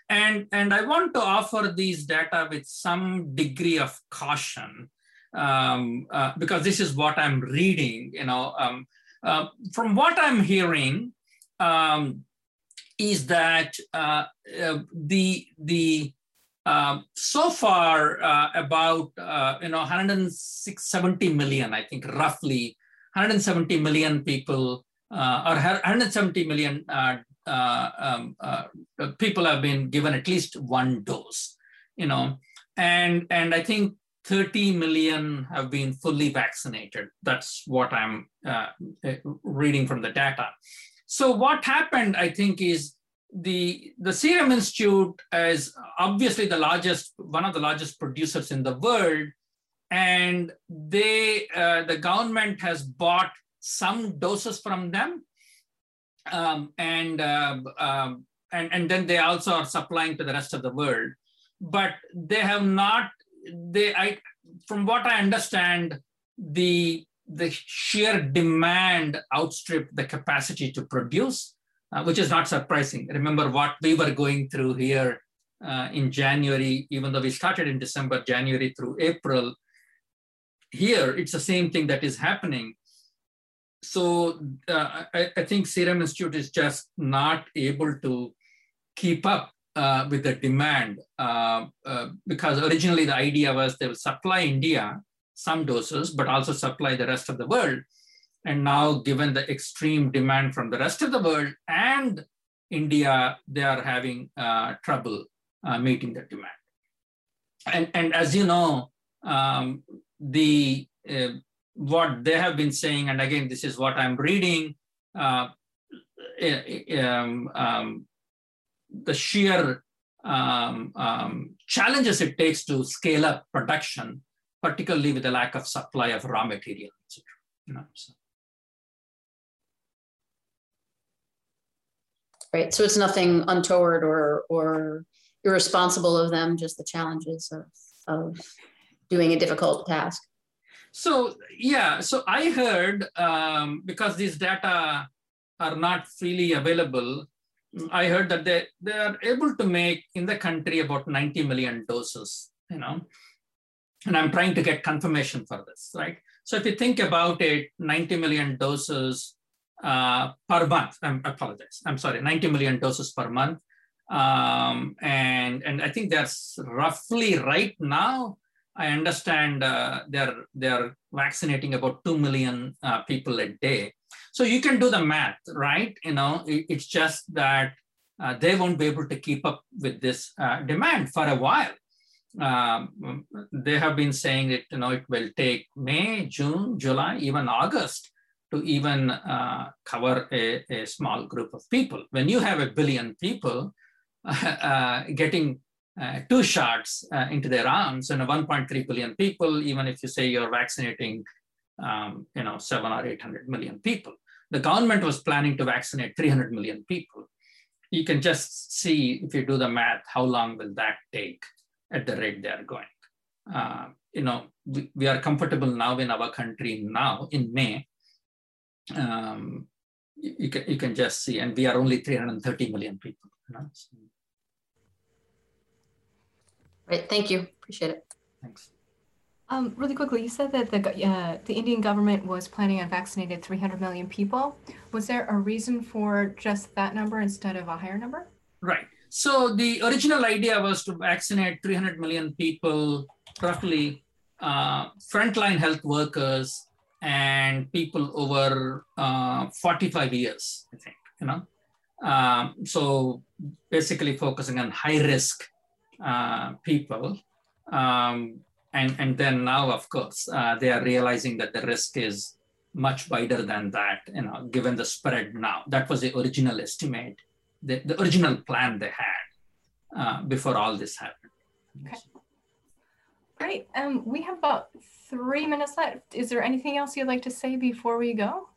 And, 0.09 0.47
and 0.53 0.73
I 0.73 0.83
want 0.83 1.15
to 1.15 1.21
offer 1.21 1.73
these 1.77 2.07
data 2.07 2.49
with 2.51 2.67
some 2.67 3.35
degree 3.35 3.79
of 3.79 3.99
caution 4.11 4.89
um, 5.35 6.07
uh, 6.11 6.33
because 6.39 6.63
this 6.63 6.81
is 6.81 6.95
what 6.95 7.19
I'm 7.19 7.41
reading. 7.41 8.13
You 8.15 8.25
know, 8.25 8.55
um, 8.59 8.87
uh, 9.23 9.47
from 9.73 9.95
what 9.97 10.17
I'm 10.19 10.43
hearing, 10.43 11.13
um, 11.61 12.25
is 12.99 13.27
that 13.27 13.75
uh, 13.93 14.25
uh, 14.63 14.79
the 14.95 15.47
the 15.59 16.13
uh, 16.67 17.01
so 17.15 17.51
far 17.51 18.23
uh, 18.23 18.49
about 18.55 19.13
uh, 19.19 19.59
you 19.63 19.69
know 19.69 19.79
170 19.79 21.33
million, 21.35 21.75
I 21.75 21.83
think 21.83 22.07
roughly 22.07 22.78
170 23.19 23.81
million 23.81 24.23
people 24.23 24.85
uh, 25.11 25.43
or 25.47 25.55
170 25.55 26.47
million 26.47 26.85
uh, 26.89 27.17
uh, 27.47 27.91
um, 27.99 28.37
uh, 28.41 28.65
people 29.19 29.45
have 29.45 29.63
been 29.63 29.91
given 29.91 30.15
at 30.15 30.29
least 30.29 30.55
one 30.57 31.03
dose, 31.03 31.57
you 31.97 32.07
know, 32.07 32.39
and 32.77 33.27
and 33.31 33.55
I 33.55 33.63
think 33.63 33.95
30 34.25 34.73
million 34.77 35.47
have 35.51 35.71
been 35.71 35.95
fully 35.95 36.29
vaccinated. 36.29 37.09
That's 37.23 37.63
what 37.67 37.93
I'm 37.93 38.29
uh, 38.47 38.67
reading 39.43 39.87
from 39.87 40.03
the 40.03 40.11
data. 40.11 40.51
So 41.07 41.33
what 41.33 41.65
happened, 41.65 42.17
I 42.17 42.29
think, 42.29 42.61
is 42.61 42.93
the 43.35 43.93
the 43.99 44.13
Serum 44.13 44.53
Institute 44.53 45.21
is 45.33 45.75
obviously 45.99 46.47
the 46.47 46.59
largest, 46.59 47.15
one 47.17 47.45
of 47.45 47.55
the 47.55 47.61
largest 47.61 47.99
producers 47.99 48.51
in 48.51 48.63
the 48.63 48.77
world, 48.79 49.29
and 49.91 50.53
they 50.69 51.49
uh, 51.55 51.85
the 51.85 51.97
government 51.97 52.61
has 52.61 52.83
bought 52.83 53.33
some 53.61 54.19
doses 54.19 54.61
from 54.61 54.91
them, 54.91 55.25
um, 56.31 56.73
and 56.79 57.21
uh, 57.21 57.59
um, 57.79 58.27
and 58.53 58.73
and 58.73 58.91
then 58.91 59.07
they 59.07 59.19
also 59.19 59.53
are 59.53 59.67
supplying 59.67 60.17
to 60.19 60.25
the 60.25 60.33
rest 60.33 60.55
of 60.55 60.63
the 60.63 60.73
world, 60.73 61.13
but 61.61 61.93
they 62.15 62.41
have 62.41 62.65
not. 62.65 63.11
They 63.73 63.95
I 63.95 64.19
from 64.67 64.87
what 64.87 65.07
I 65.07 65.19
understand, 65.21 66.01
the 66.37 67.05
the 67.27 67.51
sheer 67.51 68.21
demand 68.21 69.21
outstripped 69.35 69.95
the 69.95 70.05
capacity 70.05 70.73
to 70.73 70.83
produce, 70.83 71.55
uh, 71.93 72.03
which 72.03 72.19
is 72.19 72.31
not 72.31 72.49
surprising. 72.49 73.07
Remember 73.09 73.51
what 73.51 73.77
we 73.83 73.95
were 73.95 74.11
going 74.11 74.49
through 74.49 74.75
here 74.75 75.21
uh, 75.65 75.89
in 75.93 76.11
January, 76.11 76.87
even 76.91 77.13
though 77.13 77.21
we 77.21 77.31
started 77.31 77.69
in 77.69 77.79
December, 77.79 78.23
January 78.25 78.75
through 78.77 78.97
April. 79.01 79.55
Here, 80.71 81.17
it's 81.17 81.33
the 81.33 81.41
same 81.41 81.71
thing 81.71 81.87
that 81.87 82.05
is 82.05 82.19
happening 82.19 82.75
so 83.83 84.41
uh, 84.69 85.05
I, 85.15 85.31
I, 85.37 85.45
think 85.45 85.67
Serum 85.67 86.01
Institute 86.01 86.35
is 86.35 86.51
just 86.51 86.89
not 86.97 87.45
able 87.55 87.99
to 88.01 88.35
keep 88.97 89.25
up 89.25 89.53
uh, 89.77 90.09
with 90.11 90.25
the 90.25 90.35
demand 90.35 91.01
uh, 91.19 91.67
uh, 91.87 92.09
because 92.27 92.59
originally 92.59 93.05
the 93.05 93.15
idea 93.15 93.55
was 93.55 93.77
they 93.77 93.87
will 93.87 93.95
supply 93.95 94.43
India 94.43 95.01
some 95.35 95.65
doses, 95.65 96.11
but 96.11 96.27
also 96.27 96.53
supply 96.53 96.97
the 96.97 97.07
rest 97.07 97.29
of 97.29 97.39
the 97.39 97.47
world. 97.47 97.81
And 98.45 98.65
now, 98.65 98.95
given 98.95 99.35
the 99.35 99.49
extreme 99.49 100.11
demand 100.11 100.55
from 100.55 100.71
the 100.71 100.79
rest 100.79 101.01
of 101.03 101.13
the 101.13 101.23
world 101.23 101.55
and 101.69 102.25
India, 102.71 103.39
they 103.47 103.63
are 103.63 103.81
having 103.81 104.31
uh, 104.37 104.75
trouble 104.83 105.25
uh, 105.65 105.79
meeting 105.79 106.15
the 106.15 106.23
demand. 106.23 106.51
And, 107.73 107.91
and 107.95 108.15
as 108.15 108.35
you 108.35 108.47
know, 108.47 108.91
um, 109.23 109.85
the 110.21 110.87
what 111.75 112.25
they 112.25 112.37
have 112.37 112.57
been 112.57 112.73
saying, 112.73 113.09
and 113.09 113.21
again, 113.21 113.49
this 113.49 113.63
is 113.63 113.79
what 113.79 113.97
I'm 113.97 114.17
reading, 114.17 114.75
uh, 115.17 115.49
um, 116.99 117.51
um, 117.55 118.07
the 119.05 119.15
sheer 119.15 119.85
um, 120.25 120.93
um, 120.97 121.55
challenges 121.67 122.21
it 122.21 122.37
takes 122.37 122.65
to 122.65 122.85
scale 122.85 123.25
up 123.25 123.47
production, 123.53 124.23
particularly 124.63 125.13
with 125.13 125.23
the 125.23 125.31
lack 125.31 125.55
of 125.55 125.67
supply 125.67 126.09
of 126.09 126.25
raw 126.25 126.45
material, 126.45 126.91
etc. 127.07 127.25
You 127.67 127.75
know, 127.75 127.85
so. 127.95 128.13
Right. 132.53 132.73
So 132.73 132.83
it's 132.83 132.97
nothing 132.97 133.45
untoward 133.47 134.03
or 134.03 134.45
or 134.49 135.05
irresponsible 135.45 136.17
of 136.17 136.31
them, 136.31 136.57
just 136.57 136.79
the 136.79 136.85
challenges 136.85 137.53
of 137.53 137.67
of 138.09 138.41
doing 139.11 139.33
a 139.33 139.39
difficult 139.39 139.87
task. 139.87 140.23
So 140.93 141.37
yeah, 141.57 142.01
so 142.01 142.23
I 142.27 142.51
heard 142.51 143.07
um, 143.17 143.83
because 143.85 144.17
these 144.17 144.37
data 144.37 145.09
are 145.61 145.77
not 145.77 146.07
freely 146.07 146.53
available, 146.53 147.27
I 147.93 148.07
heard 148.07 148.29
that 148.31 148.45
they, 148.45 148.67
they 148.81 148.93
are 148.93 149.19
able 149.23 149.55
to 149.57 149.65
make 149.65 150.05
in 150.15 150.27
the 150.27 150.37
country 150.37 150.81
about 150.81 151.07
90 151.07 151.43
million 151.45 151.85
doses, 151.89 152.51
you 152.71 152.79
know, 152.79 153.03
and 154.07 154.17
I'm 154.17 154.31
trying 154.31 154.55
to 154.55 154.63
get 154.63 154.83
confirmation 154.83 155.45
for 155.45 155.65
this, 155.67 155.91
right? 155.95 156.19
So 156.45 156.57
if 156.57 156.65
you 156.65 156.77
think 156.77 156.99
about 156.99 157.43
it, 157.43 157.69
90 157.79 158.17
million 158.17 158.57
doses 158.57 159.35
uh, 159.85 160.33
per 160.49 160.67
month, 160.67 160.97
I 161.03 161.21
apologize, 161.25 161.83
I'm 161.85 161.99
sorry, 161.99 162.23
90 162.23 162.51
million 162.51 162.79
doses 162.79 163.13
per 163.13 163.29
month. 163.29 163.59
Um, 164.11 164.97
and, 165.03 165.63
and 165.63 165.83
I 165.83 165.91
think 165.91 166.11
that's 166.11 166.59
roughly 166.65 167.37
right 167.37 167.77
now, 167.79 168.39
I 168.79 168.89
understand 168.89 169.65
uh, 169.65 170.03
they're 170.09 170.45
they're 170.55 170.97
vaccinating 171.13 171.75
about 171.75 172.05
two 172.05 172.17
million 172.17 172.75
uh, 172.83 173.03
people 173.03 173.41
a 173.41 173.49
day. 173.49 173.93
So 174.33 174.45
you 174.45 174.61
can 174.61 174.79
do 174.79 174.89
the 174.89 175.05
math, 175.05 175.41
right? 175.53 175.97
You 176.05 176.15
know, 176.15 176.45
it, 176.47 176.67
it's 176.69 176.87
just 176.87 177.35
that 177.35 177.73
uh, 178.23 178.35
they 178.39 178.55
won't 178.55 178.79
be 178.79 178.87
able 178.87 179.09
to 179.09 179.19
keep 179.19 179.45
up 179.45 179.63
with 179.79 180.01
this 180.01 180.33
uh, 180.41 180.63
demand 180.63 181.11
for 181.11 181.27
a 181.27 181.35
while. 181.35 181.75
Um, 182.41 183.27
they 183.53 183.79
have 183.79 183.97
been 183.97 184.13
saying 184.13 184.51
you 184.71 184.79
know 184.79 184.91
it 184.91 185.05
will 185.09 185.31
take 185.37 185.67
May, 185.75 186.27
June, 186.27 186.79
July, 186.79 187.19
even 187.19 187.49
August 187.49 188.13
to 188.53 188.63
even 188.63 189.11
uh, 189.11 189.71
cover 189.85 190.29
a, 190.33 190.65
a, 190.71 190.87
small 190.87 191.27
group 191.27 191.53
of 191.53 191.69
people. 191.71 192.05
When 192.13 192.29
you 192.29 192.39
have 192.39 192.61
a 192.61 192.71
billion 192.71 193.15
people 193.21 193.75
uh, 194.25 195.05
getting 195.15 195.61
uh, 196.01 196.21
two 196.29 196.43
shots 196.43 197.05
uh, 197.13 197.27
into 197.31 197.49
their 197.49 197.67
arms 197.67 198.11
and 198.11 198.23
1.3 198.23 198.87
billion 198.87 199.17
people, 199.17 199.63
even 199.63 199.87
if 199.87 200.03
you 200.03 200.09
say 200.09 200.27
you're 200.27 200.51
vaccinating, 200.51 201.25
um, 201.83 202.27
you 202.35 202.45
know, 202.45 202.59
seven 202.59 202.93
or 202.93 203.05
800 203.05 203.49
million 203.49 203.81
people. 203.81 204.15
The 204.51 204.61
government 204.61 205.03
was 205.03 205.23
planning 205.23 205.57
to 205.57 205.65
vaccinate 205.65 206.17
300 206.17 206.53
million 206.53 206.85
people. 206.89 207.29
You 207.91 208.05
can 208.05 208.21
just 208.21 208.73
see 208.73 209.21
if 209.25 209.35
you 209.35 209.45
do 209.45 209.57
the 209.57 209.69
math, 209.69 210.03
how 210.07 210.23
long 210.23 210.57
will 210.57 210.73
that 210.75 210.97
take 211.13 211.43
at 211.93 212.07
the 212.07 212.17
rate 212.17 212.43
they're 212.43 212.65
going. 212.65 212.85
Uh, 213.53 213.89
you 214.13 214.23
know, 214.23 214.45
we, 214.67 214.91
we, 214.95 215.07
are 215.07 215.21
comfortable 215.21 215.69
now 215.69 215.99
in 215.99 216.11
our 216.11 216.31
country 216.31 216.85
now 216.87 217.29
in 217.31 217.53
May. 217.53 217.87
Um, 218.95 219.67
you, 220.17 220.35
you, 220.39 220.51
can, 220.51 220.65
you 220.69 220.77
can 220.77 220.95
just 220.95 221.25
see, 221.25 221.39
and 221.39 221.57
we 221.57 221.67
are 221.67 221.77
only 221.77 222.01
330 222.01 222.71
million 222.71 222.99
people. 222.99 223.31
You 223.49 223.55
know? 223.55 223.67
so, 223.73 223.97
Right. 226.89 227.09
Thank 227.09 227.31
you. 227.31 227.47
Appreciate 227.63 227.91
it. 227.91 228.05
Thanks. 228.43 228.71
Um, 229.51 229.73
really 229.77 229.95
quickly, 229.95 230.23
you 230.23 230.29
said 230.29 230.53
that 230.53 230.71
the 230.71 230.81
uh, 231.05 231.39
the 231.47 231.55
Indian 231.55 231.81
government 231.81 232.27
was 232.27 232.47
planning 232.47 232.81
on 232.83 232.89
vaccinating 232.91 233.41
300 233.41 233.81
million 233.81 234.07
people. 234.07 234.57
Was 234.93 235.07
there 235.07 235.27
a 235.27 235.37
reason 235.37 235.81
for 235.81 236.35
just 236.39 236.75
that 236.75 236.95
number 236.95 237.21
instead 237.21 237.57
of 237.57 237.69
a 237.69 237.77
higher 237.77 237.97
number? 237.97 238.29
Right. 238.61 238.87
So 239.09 239.55
the 239.55 239.81
original 239.83 240.25
idea 240.27 240.61
was 240.61 240.85
to 240.85 240.93
vaccinate 240.93 241.63
300 241.63 241.99
million 241.99 242.35
people, 242.35 243.07
roughly 243.41 244.05
uh, 244.41 244.91
frontline 245.13 245.57
health 245.57 245.83
workers 245.83 246.67
and 247.01 247.73
people 247.73 248.13
over 248.15 248.85
uh, 248.99 249.47
45 249.63 250.13
years, 250.13 250.67
I 250.75 250.77
think. 250.77 250.97
You 251.21 251.27
know, 251.27 251.43
um, 252.03 252.55
so 252.65 253.23
basically 253.71 254.17
focusing 254.17 254.59
on 254.59 254.71
high 254.71 255.01
risk 255.01 255.49
uh, 256.05 256.53
people. 256.63 257.19
Um, 257.71 258.41
and, 258.73 258.95
and 258.99 259.17
then 259.17 259.45
now, 259.45 259.71
of 259.71 259.89
course, 259.89 260.29
uh, 260.29 260.57
they 260.57 260.71
are 260.71 260.83
realizing 260.83 261.39
that 261.39 261.53
the 261.53 261.63
risk 261.63 261.97
is 261.97 262.37
much 262.75 263.11
wider 263.11 263.43
than 263.43 263.71
that, 263.71 264.01
you 264.15 264.23
know, 264.23 264.49
given 264.51 264.77
the 264.77 264.85
spread 264.85 265.35
now. 265.35 265.63
That 265.67 265.89
was 265.89 266.01
the 266.01 266.17
original 266.17 266.61
estimate, 266.61 267.17
the, 267.63 267.81
the 267.85 268.01
original 268.01 268.37
plan 268.37 268.79
they 268.79 268.93
had 268.97 269.99
uh, 269.99 270.23
before 270.23 270.57
all 270.57 270.77
this 270.77 270.97
happened. 270.99 271.33
Okay. 271.87 271.97
Great. 273.37 273.69
Um, 273.75 274.03
we 274.05 274.23
have 274.23 274.39
about 274.39 274.69
three 275.09 275.47
minutes 275.47 275.75
left. 275.77 276.15
Is 276.15 276.29
there 276.29 276.43
anything 276.43 276.77
else 276.77 276.97
you'd 276.97 277.07
like 277.07 277.23
to 277.23 277.31
say 277.31 277.57
before 277.57 277.97
we 277.97 278.13
go? 278.13 278.49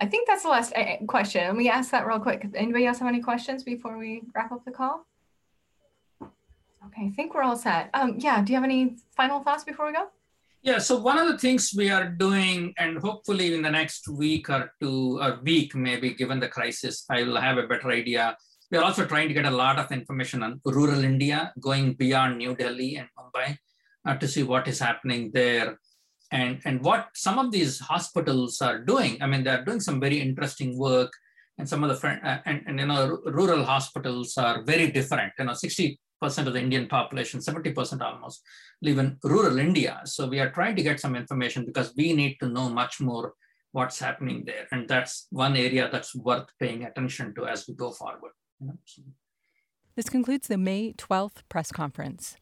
I 0.00 0.06
think 0.06 0.28
that's 0.28 0.44
the 0.44 0.48
last 0.48 0.72
uh, 0.76 1.04
question. 1.06 1.44
Let 1.44 1.56
me 1.56 1.68
ask 1.68 1.90
that 1.90 2.06
real 2.06 2.20
quick. 2.20 2.46
Anybody 2.54 2.86
else 2.86 3.00
have 3.00 3.08
any 3.08 3.20
questions 3.20 3.64
before 3.64 3.98
we 3.98 4.22
wrap 4.34 4.52
up 4.52 4.64
the 4.64 4.70
call? 4.70 5.06
I 6.98 7.10
think 7.10 7.34
we're 7.34 7.42
all 7.42 7.56
set. 7.56 7.90
Um, 7.94 8.16
yeah, 8.18 8.42
do 8.42 8.52
you 8.52 8.56
have 8.56 8.64
any 8.64 8.96
final 9.16 9.40
thoughts 9.40 9.64
before 9.64 9.86
we 9.86 9.92
go? 9.92 10.08
Yeah, 10.62 10.78
so 10.78 10.98
one 10.98 11.18
of 11.18 11.28
the 11.28 11.38
things 11.38 11.72
we 11.76 11.88
are 11.90 12.08
doing, 12.08 12.74
and 12.78 12.98
hopefully 12.98 13.54
in 13.54 13.62
the 13.62 13.70
next 13.70 14.08
week 14.08 14.50
or 14.50 14.72
two, 14.80 15.20
or 15.22 15.38
week 15.44 15.74
maybe, 15.74 16.14
given 16.14 16.40
the 16.40 16.48
crisis, 16.48 17.04
I 17.08 17.22
will 17.22 17.40
have 17.40 17.58
a 17.58 17.66
better 17.68 17.90
idea. 17.90 18.36
We 18.70 18.78
are 18.78 18.84
also 18.84 19.06
trying 19.06 19.28
to 19.28 19.34
get 19.34 19.46
a 19.46 19.50
lot 19.50 19.78
of 19.78 19.92
information 19.92 20.42
on 20.42 20.60
rural 20.64 21.04
India, 21.04 21.52
going 21.60 21.94
beyond 21.94 22.38
New 22.38 22.56
Delhi 22.56 22.96
and 22.96 23.08
Mumbai 23.16 23.56
uh, 24.04 24.16
to 24.16 24.26
see 24.26 24.42
what 24.42 24.66
is 24.66 24.80
happening 24.80 25.30
there 25.32 25.78
and, 26.32 26.60
and 26.64 26.82
what 26.82 27.08
some 27.14 27.38
of 27.38 27.52
these 27.52 27.78
hospitals 27.78 28.60
are 28.60 28.80
doing. 28.80 29.22
I 29.22 29.26
mean, 29.26 29.44
they're 29.44 29.64
doing 29.64 29.80
some 29.80 30.00
very 30.00 30.20
interesting 30.20 30.76
work 30.76 31.12
and 31.56 31.68
some 31.68 31.84
of 31.84 31.88
the, 31.88 32.08
uh, 32.08 32.40
and, 32.44 32.62
and, 32.66 32.80
you 32.80 32.86
know, 32.86 33.20
rural 33.26 33.64
hospitals 33.64 34.36
are 34.36 34.64
very 34.64 34.90
different. 34.90 35.32
You 35.38 35.46
know, 35.46 35.54
60 35.54 35.84
percent 35.84 36.07
of 36.22 36.52
the 36.52 36.60
Indian 36.60 36.86
population, 36.88 37.40
70% 37.40 38.00
almost, 38.00 38.42
live 38.82 38.98
in 38.98 39.18
rural 39.22 39.58
India. 39.58 40.00
So 40.04 40.26
we 40.28 40.40
are 40.40 40.50
trying 40.50 40.76
to 40.76 40.82
get 40.82 41.00
some 41.00 41.16
information 41.16 41.64
because 41.64 41.94
we 41.96 42.12
need 42.12 42.36
to 42.40 42.48
know 42.48 42.68
much 42.68 43.00
more 43.00 43.34
what's 43.72 43.98
happening 43.98 44.44
there. 44.44 44.66
And 44.72 44.88
that's 44.88 45.26
one 45.30 45.56
area 45.56 45.88
that's 45.90 46.14
worth 46.14 46.48
paying 46.58 46.84
attention 46.84 47.34
to 47.36 47.46
as 47.46 47.66
we 47.68 47.74
go 47.74 47.90
forward. 47.92 48.32
This 49.96 50.08
concludes 50.08 50.48
the 50.48 50.58
May 50.58 50.92
12th 50.92 51.42
press 51.48 51.72
conference. 51.72 52.36